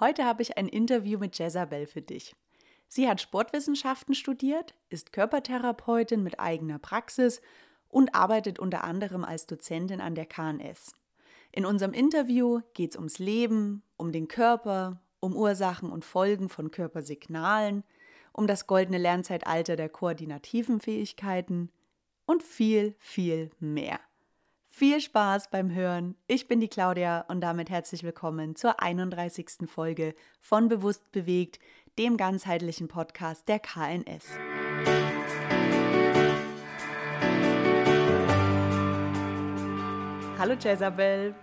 Heute 0.00 0.24
habe 0.24 0.42
ich 0.42 0.56
ein 0.56 0.68
Interview 0.68 1.18
mit 1.18 1.36
Jezabel 1.38 1.86
für 1.86 2.02
dich. 2.02 2.36
Sie 2.86 3.08
hat 3.08 3.20
Sportwissenschaften 3.20 4.14
studiert, 4.14 4.74
ist 4.90 5.12
Körpertherapeutin 5.12 6.22
mit 6.22 6.38
eigener 6.38 6.78
Praxis 6.78 7.42
und 7.88 8.14
arbeitet 8.14 8.60
unter 8.60 8.84
anderem 8.84 9.24
als 9.24 9.46
Dozentin 9.46 10.00
an 10.00 10.14
der 10.14 10.26
KNS. 10.26 10.94
In 11.50 11.66
unserem 11.66 11.92
Interview 11.92 12.60
geht 12.74 12.90
es 12.90 12.96
ums 12.96 13.18
Leben, 13.18 13.82
um 13.96 14.12
den 14.12 14.28
Körper, 14.28 15.00
um 15.18 15.34
Ursachen 15.34 15.90
und 15.90 16.04
Folgen 16.04 16.48
von 16.48 16.70
Körpersignalen, 16.70 17.82
um 18.32 18.46
das 18.46 18.68
goldene 18.68 18.98
Lernzeitalter 18.98 19.74
der 19.74 19.88
koordinativen 19.88 20.80
Fähigkeiten 20.80 21.72
und 22.24 22.44
viel, 22.44 22.94
viel 23.00 23.50
mehr. 23.58 23.98
Viel 24.78 25.00
Spaß 25.00 25.50
beim 25.50 25.74
Hören. 25.74 26.14
Ich 26.28 26.46
bin 26.46 26.60
die 26.60 26.68
Claudia 26.68 27.22
und 27.22 27.40
damit 27.40 27.68
herzlich 27.68 28.04
willkommen 28.04 28.54
zur 28.54 28.80
31. 28.80 29.68
Folge 29.68 30.14
von 30.40 30.68
Bewusst 30.68 31.10
bewegt, 31.10 31.58
dem 31.98 32.16
ganzheitlichen 32.16 32.86
Podcast 32.86 33.48
der 33.48 33.58
KNS. 33.58 34.38
Hallo 40.38 40.54
Jezabel, 40.54 41.34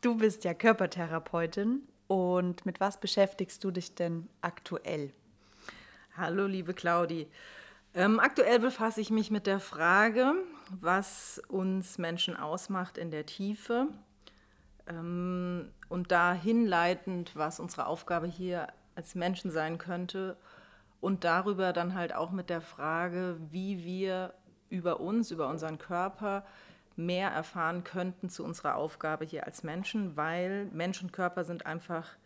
du 0.00 0.16
bist 0.16 0.44
ja 0.44 0.54
Körpertherapeutin 0.54 1.88
und 2.06 2.64
mit 2.64 2.78
was 2.78 3.00
beschäftigst 3.00 3.64
du 3.64 3.72
dich 3.72 3.96
denn 3.96 4.28
aktuell? 4.42 5.12
Hallo 6.16 6.46
liebe 6.46 6.72
Claudi. 6.72 7.26
Ähm, 7.94 8.20
aktuell 8.20 8.60
befasse 8.60 9.00
ich 9.00 9.10
mich 9.10 9.32
mit 9.32 9.48
der 9.48 9.58
Frage, 9.58 10.34
was 10.80 11.40
uns 11.48 11.98
Menschen 11.98 12.36
ausmacht 12.36 12.98
in 12.98 13.10
der 13.10 13.26
Tiefe 13.26 13.88
ähm, 14.86 15.70
und 15.88 16.12
da 16.12 16.32
hinleitend, 16.32 17.34
was 17.36 17.60
unsere 17.60 17.86
Aufgabe 17.86 18.26
hier 18.26 18.68
als 18.94 19.14
Menschen 19.14 19.50
sein 19.50 19.78
könnte. 19.78 20.36
Und 21.00 21.22
darüber 21.22 21.72
dann 21.72 21.94
halt 21.94 22.12
auch 22.12 22.32
mit 22.32 22.50
der 22.50 22.60
Frage, 22.60 23.36
wie 23.50 23.84
wir 23.84 24.34
über 24.68 24.98
uns, 25.00 25.30
über 25.30 25.48
unseren 25.48 25.78
Körper 25.78 26.44
mehr 26.96 27.30
erfahren 27.30 27.84
könnten 27.84 28.28
zu 28.28 28.44
unserer 28.44 28.74
Aufgabe 28.74 29.24
hier 29.24 29.46
als 29.46 29.62
Menschen, 29.62 30.16
weil 30.16 30.66
Mensch 30.72 31.00
und 31.00 31.12
Körper 31.12 31.44
sind 31.44 31.64
einfach 31.64 32.16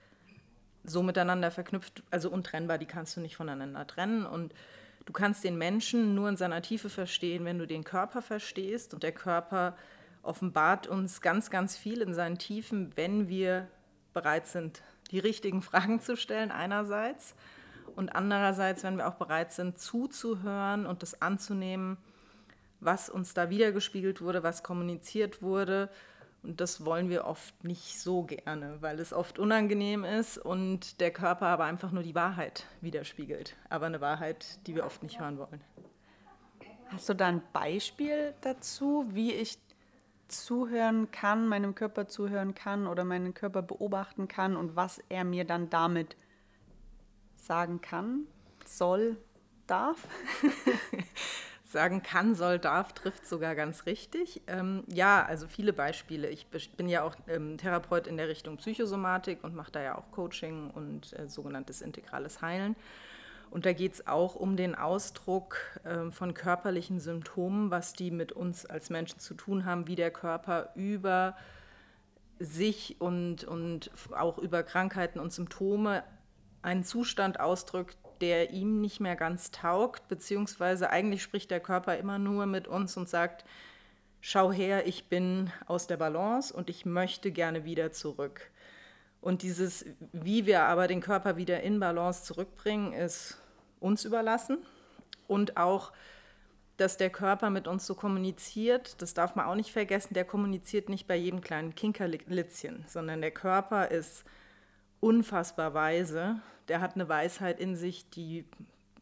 so 0.85 1.03
miteinander 1.03 1.51
verknüpft, 1.51 2.03
also 2.11 2.31
untrennbar, 2.31 2.79
die 2.79 2.87
kannst 2.87 3.17
du 3.17 3.21
nicht 3.21 3.37
voneinander 3.37 3.87
trennen. 3.87 4.25
Und 4.25 4.55
Du 5.05 5.13
kannst 5.13 5.45
den 5.45 5.59
Menschen 5.59 6.15
nur 6.15 6.29
in 6.29 6.37
seiner 6.37 6.63
Tiefe 6.63 6.89
verstehen, 6.89 7.45
wenn 7.45 7.59
du 7.59 7.67
den 7.67 7.85
Körper 7.85 8.23
verstehst. 8.23 8.95
Und 8.95 9.03
der 9.03 9.13
Körper 9.13 9.77
offenbart 10.23 10.87
uns 10.87 11.21
ganz, 11.21 11.51
ganz 11.51 11.77
viel 11.77 12.01
in 12.01 12.15
seinen 12.15 12.39
Tiefen, 12.39 12.93
wenn 12.97 13.29
wir 13.29 13.69
bereit 14.13 14.47
sind, 14.47 14.83
die 15.11 15.19
richtigen 15.19 15.63
Fragen 15.63 16.01
zu 16.01 16.17
stellen 16.17 16.51
einerseits 16.51 17.35
und 17.97 18.15
andererseits, 18.15 18.85
wenn 18.85 18.97
wir 18.97 19.09
auch 19.09 19.15
bereit 19.15 19.53
sind, 19.53 19.79
zuzuhören 19.79 20.87
und 20.87 21.03
das 21.03 21.21
anzunehmen, 21.21 21.99
was 22.81 23.11
uns 23.11 23.35
da 23.35 23.51
wiedergespiegelt 23.51 24.21
wurde, 24.21 24.43
was 24.43 24.63
kommuniziert 24.63 25.43
wurde 25.43 25.91
und 26.43 26.61
das 26.61 26.85
wollen 26.85 27.09
wir 27.09 27.25
oft 27.25 27.63
nicht 27.63 28.01
so 28.01 28.25
gerne, 28.25 28.79
weil 28.81 28.99
es 28.99 29.13
oft 29.13 29.39
unangenehm 29.39 30.03
ist 30.03 30.39
und 30.39 31.01
der 31.01 31.13
Körper 31.13 31.47
aber 31.47 31.65
einfach 31.65 31.93
nur 31.93 32.03
die 32.03 32.17
Wahrheit 32.17 32.67
widerspiegelt. 32.81 33.57
Aber 33.69 33.87
eine 33.87 34.01
Wahrheit, 34.01 34.59
die 34.67 34.75
wir 34.75 34.85
oft 34.85 35.03
nicht 35.05 35.21
hören 35.21 35.39
wollen. 35.39 35.61
Hast 36.89 37.09
du 37.09 37.15
da 37.15 37.29
ein 37.29 37.43
Beispiel 37.53 38.35
dazu, 38.41 39.07
wie 39.11 39.33
ich 39.33 39.59
zuhören 40.27 41.11
kann, 41.11 41.47
meinem 41.47 41.75
Körper 41.75 42.09
zuhören 42.09 42.55
kann 42.55 42.87
oder 42.87 43.05
meinen 43.05 43.35
Körper 43.35 43.63
beobachten 43.63 44.27
kann 44.27 44.57
und 44.57 44.75
was 44.75 44.99
er 45.09 45.25
mir 45.25 45.45
dann 45.45 45.71
damit 45.71 46.17
sagen 47.37 47.81
kann, 47.81 48.27
soll, 48.67 49.17
darf? 49.67 50.09
sagen 51.73 52.03
kann, 52.03 52.35
soll, 52.35 52.59
darf, 52.59 52.93
trifft 52.93 53.27
sogar 53.27 53.55
ganz 53.55 53.87
richtig. 53.87 54.43
Ähm, 54.47 54.85
ja, 54.87 55.25
also 55.25 55.49
viele 55.49 55.73
Beispiele. 55.73 56.29
Ich 56.29 56.47
bin 56.49 56.89
ja 56.89 57.03
auch 57.03 57.17
ähm, 57.27 57.59
Therapeut 57.59 58.07
in 58.07 58.17
der 58.17 58.29
Richtung 58.29 58.59
Psychosomatik 58.59 59.43
und 59.43 59.55
mache 59.55 59.73
da 59.73 59.83
ja 59.83 59.99
auch 59.99 60.11
Coaching 60.13 60.71
und 60.71 61.19
äh, 61.19 61.29
sogenanntes 61.29 61.83
integrales 61.83 62.43
Heilen. 62.43 62.77
Und 63.51 63.67
da 63.67 63.73
geht 63.73 63.93
es 63.93 64.07
auch 64.07 64.35
um 64.35 64.57
den 64.57 64.75
Ausdruck 64.75 65.59
äh, 65.85 66.11
von 66.11 66.33
körperlichen 66.33 67.01
Symptomen, 67.01 67.71
was 67.71 67.93
die 67.93 68.11
mit 68.11 68.33
uns 68.33 68.65
als 68.65 68.89
Menschen 68.89 69.19
zu 69.19 69.35
tun 69.35 69.67
haben, 69.67 69.89
wie 69.89 69.97
der 69.97 70.11
Körper 70.11 70.71
über 70.75 71.37
sich 72.39 73.01
und, 73.01 73.45
und 73.45 73.91
auch 74.17 74.39
über 74.39 74.63
Krankheiten 74.63 75.21
und 75.21 75.33
Symptome 75.33 76.03
einen 76.63 76.85
Zustand 76.85 77.41
ausdrückt, 77.41 78.02
der 78.23 78.53
ihm 78.53 78.81
nicht 78.81 79.01
mehr 79.01 79.17
ganz 79.17 79.51
taugt, 79.51 80.09
beziehungsweise 80.09 80.89
eigentlich 80.91 81.23
spricht 81.23 81.51
der 81.51 81.61
Körper 81.61 81.99
immer 81.99 82.19
nur 82.19 82.47
mit 82.47 82.69
uns 82.69 82.97
und 82.97 83.09
sagt, 83.09 83.45
schau 84.21 84.53
her, 84.53 84.87
ich 84.87 85.09
bin 85.09 85.53
aus 85.67 85.89
der 85.89 85.97
Balance 85.99 86.55
und 86.55 86.71
ich 86.71 86.87
möchte 86.87 87.33
gerne 87.33 87.65
wieder 87.65 87.91
zurück. 87.91 88.51
Und 89.21 89.43
dieses, 89.43 89.85
wie 90.13 90.47
wir 90.47 90.63
aber 90.63 90.87
den 90.87 91.01
Körper 91.01 91.37
wieder 91.37 91.63
in 91.63 91.81
Balance 91.81 92.23
zurückbringen, 92.25 92.93
ist 92.93 93.39
uns 93.81 94.05
überlassen. 94.05 94.59
Und 95.27 95.57
auch, 95.57 95.93
dass 96.77 96.97
der 96.97 97.11
Körper 97.11 97.51
mit 97.51 97.67
uns 97.67 97.87
so 97.87 97.95
kommuniziert, 97.95 99.03
das 99.03 99.15
darf 99.15 99.35
man 99.35 99.47
auch 99.47 99.55
nicht 99.57 99.73
vergessen, 99.73 100.15
der 100.15 100.25
kommuniziert 100.25 100.89
nicht 100.89 101.07
bei 101.07 101.17
jedem 101.17 101.41
kleinen 101.41 101.75
Kinkerlitzchen, 101.75 102.85
sondern 102.87 103.21
der 103.21 103.31
Körper 103.33 103.91
ist 103.91 104.25
unfassbar 105.03 105.75
weise 105.75 106.41
der 106.69 106.81
hat 106.81 106.95
eine 106.95 107.09
Weisheit 107.09 107.61
in 107.61 107.77
sich, 107.77 108.09
die 108.11 108.45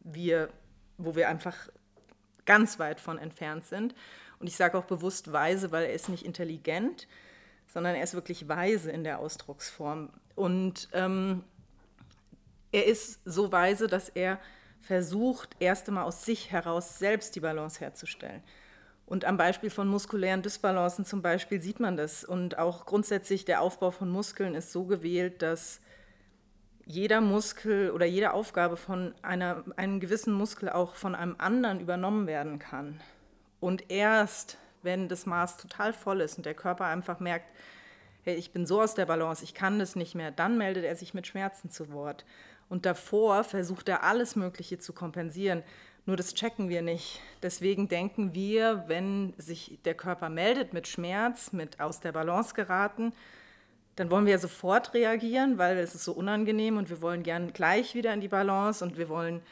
wir, 0.00 0.48
wo 0.98 1.14
wir 1.14 1.28
einfach 1.28 1.56
ganz 2.46 2.78
weit 2.78 3.00
von 3.00 3.18
entfernt 3.18 3.64
sind. 3.64 3.94
Und 4.38 4.46
ich 4.46 4.56
sage 4.56 4.78
auch 4.78 4.84
bewusst 4.84 5.32
weise, 5.32 5.70
weil 5.72 5.84
er 5.84 5.92
ist 5.92 6.08
nicht 6.08 6.24
intelligent, 6.24 7.06
sondern 7.66 7.94
er 7.94 8.02
ist 8.02 8.14
wirklich 8.14 8.48
weise 8.48 8.90
in 8.90 9.04
der 9.04 9.18
Ausdrucksform. 9.18 10.10
Und 10.34 10.88
ähm, 10.92 11.44
er 12.72 12.86
ist 12.86 13.20
so 13.24 13.52
weise, 13.52 13.86
dass 13.86 14.08
er 14.08 14.40
versucht, 14.80 15.54
erst 15.60 15.88
einmal 15.88 16.04
aus 16.04 16.24
sich 16.24 16.50
heraus 16.50 16.98
selbst 16.98 17.36
die 17.36 17.40
Balance 17.40 17.80
herzustellen. 17.80 18.42
Und 19.04 19.24
am 19.26 19.36
Beispiel 19.36 19.70
von 19.70 19.88
muskulären 19.88 20.40
Dysbalancen 20.40 21.04
zum 21.04 21.20
Beispiel 21.20 21.60
sieht 21.60 21.80
man 21.80 21.96
das. 21.96 22.24
Und 22.24 22.58
auch 22.58 22.86
grundsätzlich 22.86 23.44
der 23.44 23.60
Aufbau 23.60 23.90
von 23.90 24.08
Muskeln 24.08 24.54
ist 24.54 24.72
so 24.72 24.84
gewählt, 24.84 25.42
dass 25.42 25.80
jeder 26.90 27.20
Muskel 27.20 27.92
oder 27.92 28.04
jede 28.04 28.32
Aufgabe 28.32 28.76
von 28.76 29.14
einer, 29.22 29.62
einem 29.76 30.00
gewissen 30.00 30.34
Muskel 30.34 30.68
auch 30.68 30.96
von 30.96 31.14
einem 31.14 31.36
anderen 31.38 31.80
übernommen 31.80 32.26
werden 32.26 32.58
kann. 32.58 33.00
Und 33.60 33.90
erst, 33.90 34.58
wenn 34.82 35.08
das 35.08 35.24
Maß 35.24 35.58
total 35.58 35.92
voll 35.92 36.20
ist 36.20 36.36
und 36.36 36.46
der 36.46 36.54
Körper 36.54 36.86
einfach 36.86 37.20
merkt, 37.20 37.46
hey, 38.24 38.34
ich 38.34 38.52
bin 38.52 38.66
so 38.66 38.82
aus 38.82 38.94
der 38.94 39.06
Balance, 39.06 39.44
ich 39.44 39.54
kann 39.54 39.78
das 39.78 39.94
nicht 39.94 40.14
mehr, 40.14 40.30
dann 40.32 40.58
meldet 40.58 40.84
er 40.84 40.96
sich 40.96 41.14
mit 41.14 41.26
Schmerzen 41.26 41.70
zu 41.70 41.92
Wort. 41.92 42.24
Und 42.68 42.86
davor 42.86 43.44
versucht 43.44 43.88
er 43.88 44.02
alles 44.02 44.34
Mögliche 44.34 44.78
zu 44.78 44.92
kompensieren. 44.92 45.62
Nur 46.06 46.16
das 46.16 46.34
checken 46.34 46.68
wir 46.68 46.82
nicht. 46.82 47.20
Deswegen 47.42 47.88
denken 47.88 48.34
wir, 48.34 48.84
wenn 48.88 49.34
sich 49.38 49.78
der 49.84 49.94
Körper 49.94 50.28
meldet 50.28 50.72
mit 50.72 50.88
Schmerz, 50.88 51.52
mit 51.52 51.78
aus 51.78 52.00
der 52.00 52.12
Balance 52.12 52.54
geraten, 52.54 53.12
dann 54.00 54.10
wollen 54.10 54.24
wir 54.24 54.32
ja 54.32 54.38
sofort 54.38 54.94
reagieren, 54.94 55.58
weil 55.58 55.76
es 55.76 55.94
ist 55.94 56.04
so 56.04 56.12
unangenehm 56.12 56.78
und 56.78 56.88
wir 56.88 57.02
wollen 57.02 57.22
gern 57.22 57.52
gleich 57.52 57.94
wieder 57.94 58.14
in 58.14 58.22
die 58.22 58.28
Balance 58.28 58.82
und 58.82 58.96
wir 58.96 59.10
wollen 59.10 59.42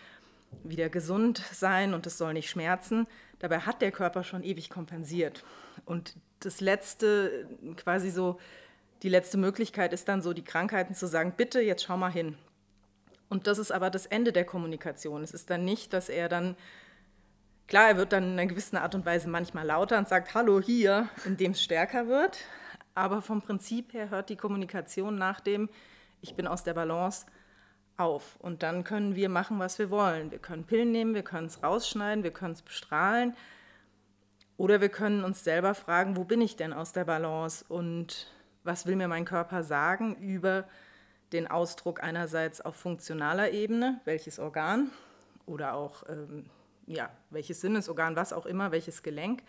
wieder 0.65 0.89
gesund 0.89 1.43
sein 1.53 1.93
und 1.93 2.07
es 2.07 2.17
soll 2.17 2.33
nicht 2.33 2.49
schmerzen. 2.49 3.07
Dabei 3.41 3.59
hat 3.59 3.83
der 3.83 3.93
Körper 3.93 4.25
schon 4.25 4.43
ewig 4.43 4.71
kompensiert. 4.71 5.45
Und 5.85 6.15
das 6.41 6.63
letzte, 6.63 7.47
quasi 7.77 8.09
so, 8.09 8.41
die 9.03 9.11
letzte 9.11 9.37
Möglichkeit 9.37 9.93
ist 9.93 10.09
dann 10.09 10.23
so, 10.23 10.33
die 10.33 10.45
Krankheiten 10.45 10.95
zu 10.95 11.07
sagen, 11.07 11.35
bitte, 11.37 11.61
jetzt 11.61 11.83
schau 11.83 11.99
mal 11.99 12.11
hin. 12.11 12.35
Und 13.29 13.47
das 13.47 13.59
ist 13.59 13.71
aber 13.71 13.91
das 13.91 14.07
Ende 14.07 14.33
der 14.33 14.47
Kommunikation. 14.47 15.23
Es 15.23 15.33
ist 15.33 15.51
dann 15.51 15.67
nicht, 15.67 15.93
dass 15.93 16.09
er 16.09 16.31
dann, 16.31 16.57
klar, 17.67 17.89
er 17.89 17.97
wird 17.99 18.15
dann 18.15 18.25
in 18.25 18.33
einer 18.33 18.47
gewissen 18.47 18.79
Art 18.79 18.95
und 18.95 19.05
Weise 19.05 19.29
manchmal 19.29 19.67
lauter 19.67 19.99
und 19.99 20.09
sagt, 20.09 20.33
hallo 20.33 20.59
hier, 20.59 21.11
indem 21.27 21.53
es 21.53 21.63
stärker 21.63 22.09
wird. 22.09 22.39
Aber 22.99 23.23
vom 23.23 23.41
Prinzip 23.41 23.93
her 23.93 24.11
hört 24.11 24.29
die 24.29 24.35
Kommunikation 24.35 25.17
nach 25.17 25.39
dem, 25.39 25.69
ich 26.21 26.35
bin 26.35 26.49
aus 26.49 26.65
der 26.65 26.75
Balance, 26.75 27.27
auf. 27.97 28.35
Und 28.41 28.65
dann 28.65 28.83
können 28.83 29.15
wir 29.15 29.29
machen, 29.29 29.61
was 29.61 29.79
wir 29.79 29.89
wollen. 29.91 30.33
Wir 30.33 30.41
können 30.41 30.65
Pillen 30.65 30.91
nehmen, 30.91 31.15
wir 31.15 31.23
können 31.23 31.47
es 31.47 31.63
rausschneiden, 31.63 32.25
wir 32.25 32.33
können 32.33 32.55
es 32.55 32.63
bestrahlen. 32.63 33.37
Oder 34.57 34.81
wir 34.81 34.89
können 34.89 35.23
uns 35.23 35.45
selber 35.45 35.75
fragen, 35.75 36.17
wo 36.17 36.25
bin 36.25 36.41
ich 36.41 36.57
denn 36.57 36.73
aus 36.73 36.93
der 36.93 37.05
Balance 37.05 37.65
und 37.69 38.33
was 38.65 38.85
will 38.85 38.97
mir 38.97 39.07
mein 39.07 39.25
Körper 39.25 39.63
sagen 39.63 40.17
über 40.17 40.65
den 41.31 41.47
Ausdruck 41.47 42.03
einerseits 42.03 42.61
auf 42.61 42.75
funktionaler 42.75 43.53
Ebene, 43.53 44.01
welches 44.07 44.41
Organ 44.41 44.91
oder 45.47 45.75
auch 45.75 46.03
ähm, 46.09 46.47
ja, 46.87 47.11
welches 47.31 47.61
Sinnesorgan, 47.61 48.17
was 48.17 48.33
auch 48.33 48.47
immer, 48.47 48.73
welches 48.73 49.05
Gelenk 49.05 49.45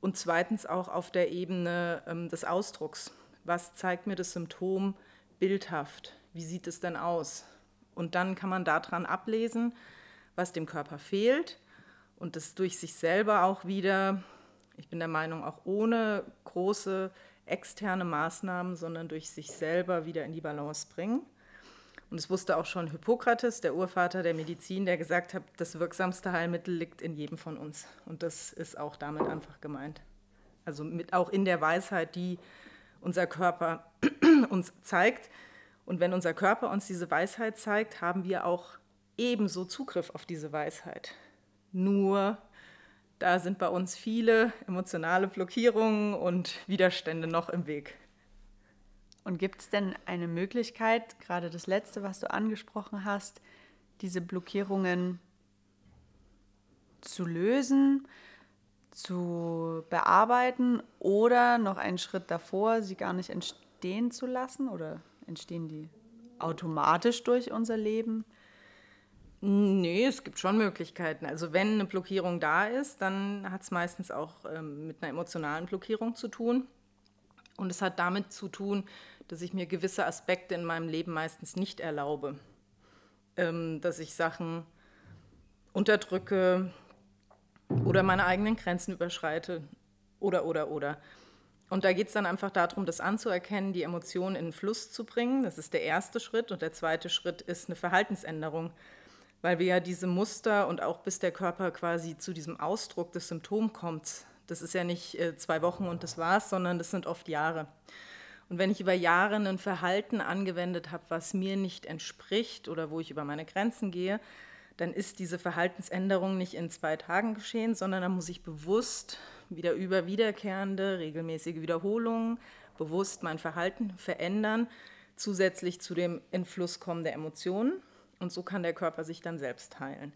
und 0.00 0.16
zweitens 0.16 0.66
auch 0.66 0.88
auf 0.88 1.10
der 1.10 1.30
Ebene 1.30 2.02
ähm, 2.06 2.28
des 2.28 2.44
Ausdrucks. 2.44 3.12
Was 3.44 3.74
zeigt 3.74 4.06
mir 4.06 4.16
das 4.16 4.32
Symptom 4.32 4.94
bildhaft 5.38 6.14
wie 6.32 6.44
sieht 6.44 6.66
es 6.66 6.80
denn 6.80 6.96
aus? 6.96 7.44
Und 7.94 8.14
dann 8.14 8.34
kann 8.34 8.50
man 8.50 8.64
daran 8.64 9.06
ablesen, 9.06 9.74
was 10.36 10.52
dem 10.52 10.66
Körper 10.66 10.98
fehlt 10.98 11.58
und 12.16 12.36
das 12.36 12.54
durch 12.54 12.78
sich 12.78 12.94
selber 12.94 13.44
auch 13.44 13.64
wieder, 13.64 14.22
ich 14.76 14.88
bin 14.88 15.00
der 15.00 15.08
Meinung, 15.08 15.44
auch 15.44 15.64
ohne 15.64 16.24
große 16.44 17.10
externe 17.46 18.04
Maßnahmen, 18.04 18.76
sondern 18.76 19.08
durch 19.08 19.30
sich 19.30 19.50
selber 19.50 20.06
wieder 20.06 20.24
in 20.24 20.32
die 20.32 20.40
Balance 20.40 20.86
bringen. 20.94 21.22
Und 22.10 22.18
es 22.18 22.28
wusste 22.28 22.56
auch 22.56 22.66
schon 22.66 22.90
Hippokrates, 22.90 23.60
der 23.60 23.74
Urvater 23.76 24.24
der 24.24 24.34
Medizin, 24.34 24.84
der 24.84 24.96
gesagt 24.96 25.32
hat, 25.32 25.44
das 25.56 25.78
wirksamste 25.78 26.32
Heilmittel 26.32 26.74
liegt 26.74 27.02
in 27.02 27.14
jedem 27.14 27.38
von 27.38 27.56
uns. 27.56 27.86
Und 28.04 28.24
das 28.24 28.52
ist 28.52 28.76
auch 28.78 28.96
damit 28.96 29.22
einfach 29.28 29.60
gemeint. 29.60 30.00
Also 30.64 30.82
mit, 30.82 31.12
auch 31.12 31.28
in 31.28 31.44
der 31.44 31.60
Weisheit, 31.60 32.16
die 32.16 32.38
unser 33.00 33.28
Körper 33.28 33.84
uns 34.50 34.72
zeigt. 34.82 35.30
Und 35.86 36.00
wenn 36.00 36.12
unser 36.12 36.34
Körper 36.34 36.70
uns 36.70 36.88
diese 36.88 37.08
Weisheit 37.10 37.58
zeigt, 37.58 38.00
haben 38.00 38.24
wir 38.24 38.44
auch 38.44 38.78
ebenso 39.16 39.64
Zugriff 39.64 40.10
auf 40.10 40.26
diese 40.26 40.52
Weisheit. 40.52 41.14
Nur 41.72 42.38
da 43.20 43.38
sind 43.38 43.58
bei 43.58 43.68
uns 43.68 43.96
viele 43.96 44.52
emotionale 44.66 45.28
Blockierungen 45.28 46.14
und 46.14 46.58
Widerstände 46.66 47.28
noch 47.28 47.50
im 47.50 47.66
Weg. 47.66 47.96
Und 49.24 49.38
gibt 49.38 49.60
es 49.60 49.68
denn 49.68 49.94
eine 50.06 50.28
Möglichkeit, 50.28 51.20
gerade 51.20 51.50
das 51.50 51.66
letzte, 51.66 52.02
was 52.02 52.20
du 52.20 52.30
angesprochen 52.30 53.04
hast, 53.04 53.40
diese 54.00 54.20
Blockierungen 54.20 55.20
zu 57.00 57.24
lösen, 57.24 58.06
zu 58.90 59.84
bearbeiten 59.90 60.82
oder 60.98 61.58
noch 61.58 61.76
einen 61.76 61.98
Schritt 61.98 62.30
davor, 62.30 62.82
sie 62.82 62.96
gar 62.96 63.12
nicht 63.12 63.30
entstehen 63.30 64.10
zu 64.10 64.26
lassen? 64.26 64.68
Oder 64.68 65.00
entstehen 65.26 65.68
die 65.68 65.88
automatisch 66.38 67.22
durch 67.22 67.52
unser 67.52 67.76
Leben? 67.76 68.24
Nee, 69.42 70.04
es 70.04 70.22
gibt 70.22 70.38
schon 70.38 70.58
Möglichkeiten. 70.58 71.24
Also 71.24 71.52
wenn 71.52 71.74
eine 71.74 71.86
Blockierung 71.86 72.40
da 72.40 72.66
ist, 72.66 73.00
dann 73.00 73.50
hat 73.50 73.62
es 73.62 73.70
meistens 73.70 74.10
auch 74.10 74.44
ähm, 74.44 74.88
mit 74.88 74.98
einer 75.00 75.10
emotionalen 75.10 75.64
Blockierung 75.64 76.14
zu 76.14 76.28
tun. 76.28 76.66
Und 77.60 77.70
es 77.70 77.82
hat 77.82 77.98
damit 77.98 78.32
zu 78.32 78.48
tun, 78.48 78.84
dass 79.28 79.42
ich 79.42 79.52
mir 79.52 79.66
gewisse 79.66 80.06
Aspekte 80.06 80.54
in 80.54 80.64
meinem 80.64 80.88
Leben 80.88 81.12
meistens 81.12 81.56
nicht 81.56 81.78
erlaube. 81.78 82.36
Ähm, 83.36 83.80
dass 83.82 83.98
ich 83.98 84.14
Sachen 84.14 84.64
unterdrücke 85.74 86.72
oder 87.84 88.02
meine 88.02 88.24
eigenen 88.24 88.56
Grenzen 88.56 88.92
überschreite 88.92 89.62
oder, 90.20 90.46
oder, 90.46 90.68
oder. 90.70 90.98
Und 91.68 91.84
da 91.84 91.92
geht 91.92 92.08
es 92.08 92.14
dann 92.14 92.24
einfach 92.24 92.50
darum, 92.50 92.86
das 92.86 92.98
anzuerkennen, 92.98 93.74
die 93.74 93.82
Emotionen 93.82 94.36
in 94.36 94.46
den 94.46 94.52
Fluss 94.52 94.90
zu 94.90 95.04
bringen. 95.04 95.42
Das 95.42 95.58
ist 95.58 95.74
der 95.74 95.82
erste 95.82 96.18
Schritt. 96.18 96.50
Und 96.50 96.62
der 96.62 96.72
zweite 96.72 97.10
Schritt 97.10 97.42
ist 97.42 97.68
eine 97.68 97.76
Verhaltensänderung, 97.76 98.72
weil 99.42 99.58
wir 99.58 99.66
ja 99.66 99.80
diese 99.80 100.06
Muster 100.06 100.66
und 100.66 100.82
auch 100.82 101.00
bis 101.00 101.18
der 101.18 101.30
Körper 101.30 101.70
quasi 101.70 102.16
zu 102.16 102.32
diesem 102.32 102.58
Ausdruck 102.58 103.12
des 103.12 103.28
Symptoms 103.28 103.72
kommt, 103.74 104.24
das 104.50 104.62
ist 104.62 104.74
ja 104.74 104.84
nicht 104.84 105.18
äh, 105.18 105.36
zwei 105.36 105.62
Wochen 105.62 105.86
und 105.86 106.02
das 106.02 106.18
war's, 106.18 106.50
sondern 106.50 106.78
das 106.78 106.90
sind 106.90 107.06
oft 107.06 107.28
Jahre. 107.28 107.66
Und 108.48 108.58
wenn 108.58 108.70
ich 108.70 108.80
über 108.80 108.92
Jahre 108.92 109.36
ein 109.36 109.58
Verhalten 109.58 110.20
angewendet 110.20 110.90
habe, 110.90 111.04
was 111.08 111.34
mir 111.34 111.56
nicht 111.56 111.86
entspricht 111.86 112.68
oder 112.68 112.90
wo 112.90 112.98
ich 112.98 113.10
über 113.10 113.24
meine 113.24 113.44
Grenzen 113.44 113.92
gehe, 113.92 114.18
dann 114.76 114.92
ist 114.92 115.18
diese 115.18 115.38
Verhaltensänderung 115.38 116.36
nicht 116.36 116.54
in 116.54 116.70
zwei 116.70 116.96
Tagen 116.96 117.34
geschehen, 117.34 117.74
sondern 117.74 118.02
da 118.02 118.08
muss 118.08 118.28
ich 118.28 118.42
bewusst 118.42 119.18
wieder 119.50 119.72
über 119.72 120.06
wiederkehrende, 120.06 120.98
regelmäßige 120.98 121.56
Wiederholungen 121.56 122.38
bewusst 122.78 123.22
mein 123.22 123.38
Verhalten 123.38 123.92
verändern, 123.98 124.66
zusätzlich 125.14 125.80
zu 125.80 125.94
dem 125.94 126.22
in 126.30 126.46
Fluss 126.46 126.80
kommen 126.80 127.04
der 127.04 127.12
Emotionen. 127.12 127.82
Und 128.18 128.32
so 128.32 128.42
kann 128.42 128.62
der 128.62 128.72
Körper 128.72 129.04
sich 129.04 129.20
dann 129.20 129.38
selbst 129.38 129.80
heilen. 129.80 130.12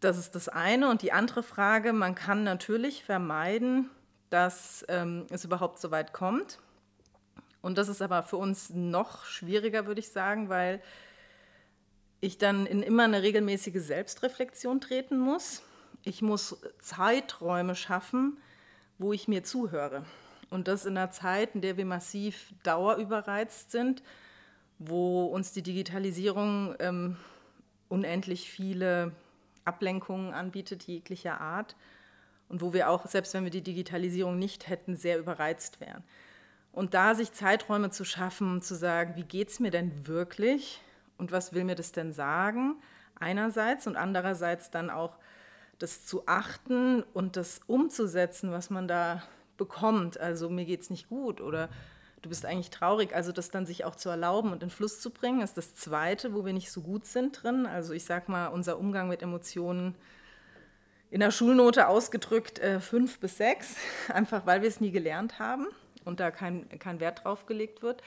Das 0.00 0.18
ist 0.18 0.34
das 0.34 0.48
eine. 0.48 0.90
Und 0.90 1.02
die 1.02 1.12
andere 1.12 1.42
Frage, 1.42 1.92
man 1.92 2.14
kann 2.14 2.44
natürlich 2.44 3.04
vermeiden, 3.04 3.90
dass 4.30 4.84
ähm, 4.88 5.26
es 5.30 5.44
überhaupt 5.44 5.80
so 5.80 5.90
weit 5.90 6.12
kommt. 6.12 6.58
Und 7.62 7.78
das 7.78 7.88
ist 7.88 8.02
aber 8.02 8.22
für 8.22 8.36
uns 8.36 8.70
noch 8.70 9.24
schwieriger, 9.24 9.86
würde 9.86 10.00
ich 10.00 10.10
sagen, 10.10 10.48
weil 10.48 10.82
ich 12.20 12.38
dann 12.38 12.66
in 12.66 12.82
immer 12.82 13.04
eine 13.04 13.22
regelmäßige 13.22 13.80
Selbstreflexion 13.82 14.80
treten 14.80 15.18
muss. 15.18 15.62
Ich 16.04 16.22
muss 16.22 16.60
Zeiträume 16.80 17.74
schaffen, 17.74 18.38
wo 18.98 19.12
ich 19.12 19.28
mir 19.28 19.44
zuhöre. 19.44 20.04
Und 20.50 20.68
das 20.68 20.86
in 20.86 20.96
einer 20.96 21.10
Zeit, 21.10 21.54
in 21.54 21.60
der 21.60 21.76
wir 21.76 21.84
massiv 21.84 22.52
dauerüberreizt 22.62 23.70
sind, 23.70 24.02
wo 24.78 25.24
uns 25.24 25.52
die 25.52 25.62
Digitalisierung 25.62 26.76
ähm, 26.78 27.16
unendlich 27.88 28.50
viele 28.50 29.12
Ablenkungen 29.66 30.32
anbietet, 30.32 30.84
jeglicher 30.84 31.40
Art. 31.40 31.76
Und 32.48 32.62
wo 32.62 32.72
wir 32.72 32.88
auch, 32.88 33.06
selbst 33.06 33.34
wenn 33.34 33.44
wir 33.44 33.50
die 33.50 33.62
Digitalisierung 33.62 34.38
nicht 34.38 34.68
hätten, 34.68 34.96
sehr 34.96 35.18
überreizt 35.18 35.80
wären. 35.80 36.04
Und 36.72 36.94
da 36.94 37.14
sich 37.14 37.32
Zeiträume 37.32 37.90
zu 37.90 38.04
schaffen, 38.04 38.62
zu 38.62 38.74
sagen, 38.74 39.16
wie 39.16 39.24
geht 39.24 39.48
es 39.48 39.60
mir 39.60 39.70
denn 39.70 40.06
wirklich 40.06 40.80
und 41.18 41.32
was 41.32 41.52
will 41.52 41.64
mir 41.64 41.74
das 41.74 41.92
denn 41.92 42.12
sagen, 42.12 42.76
einerseits 43.18 43.86
und 43.86 43.96
andererseits 43.96 44.70
dann 44.70 44.90
auch 44.90 45.16
das 45.78 46.06
zu 46.06 46.26
achten 46.26 47.02
und 47.02 47.36
das 47.36 47.60
umzusetzen, 47.66 48.52
was 48.52 48.70
man 48.70 48.88
da 48.88 49.22
bekommt. 49.56 50.20
Also 50.20 50.50
mir 50.50 50.64
geht 50.64 50.82
es 50.82 50.90
nicht 50.90 51.08
gut 51.08 51.40
oder 51.40 51.68
du 52.26 52.30
bist 52.30 52.44
eigentlich 52.44 52.70
traurig. 52.70 53.14
Also 53.14 53.30
das 53.30 53.50
dann 53.50 53.66
sich 53.66 53.84
auch 53.84 53.94
zu 53.94 54.08
erlauben 54.08 54.50
und 54.50 54.62
in 54.62 54.70
Fluss 54.70 55.00
zu 55.00 55.10
bringen, 55.10 55.40
ist 55.42 55.56
das 55.56 55.76
Zweite, 55.76 56.34
wo 56.34 56.44
wir 56.44 56.52
nicht 56.52 56.72
so 56.72 56.80
gut 56.80 57.06
sind 57.06 57.40
drin. 57.40 57.66
Also 57.66 57.92
ich 57.92 58.04
sag 58.04 58.28
mal, 58.28 58.48
unser 58.48 58.78
Umgang 58.78 59.08
mit 59.08 59.22
Emotionen 59.22 59.94
in 61.10 61.20
der 61.20 61.30
Schulnote 61.30 61.86
ausgedrückt 61.86 62.58
äh, 62.58 62.80
fünf 62.80 63.20
bis 63.20 63.36
sechs, 63.36 63.76
einfach 64.12 64.44
weil 64.44 64.62
wir 64.62 64.68
es 64.68 64.80
nie 64.80 64.90
gelernt 64.90 65.38
haben 65.38 65.68
und 66.04 66.18
da 66.18 66.32
kein, 66.32 66.68
kein 66.80 66.98
Wert 66.98 67.24
drauf 67.24 67.46
gelegt 67.46 67.82
wird. 67.82 68.02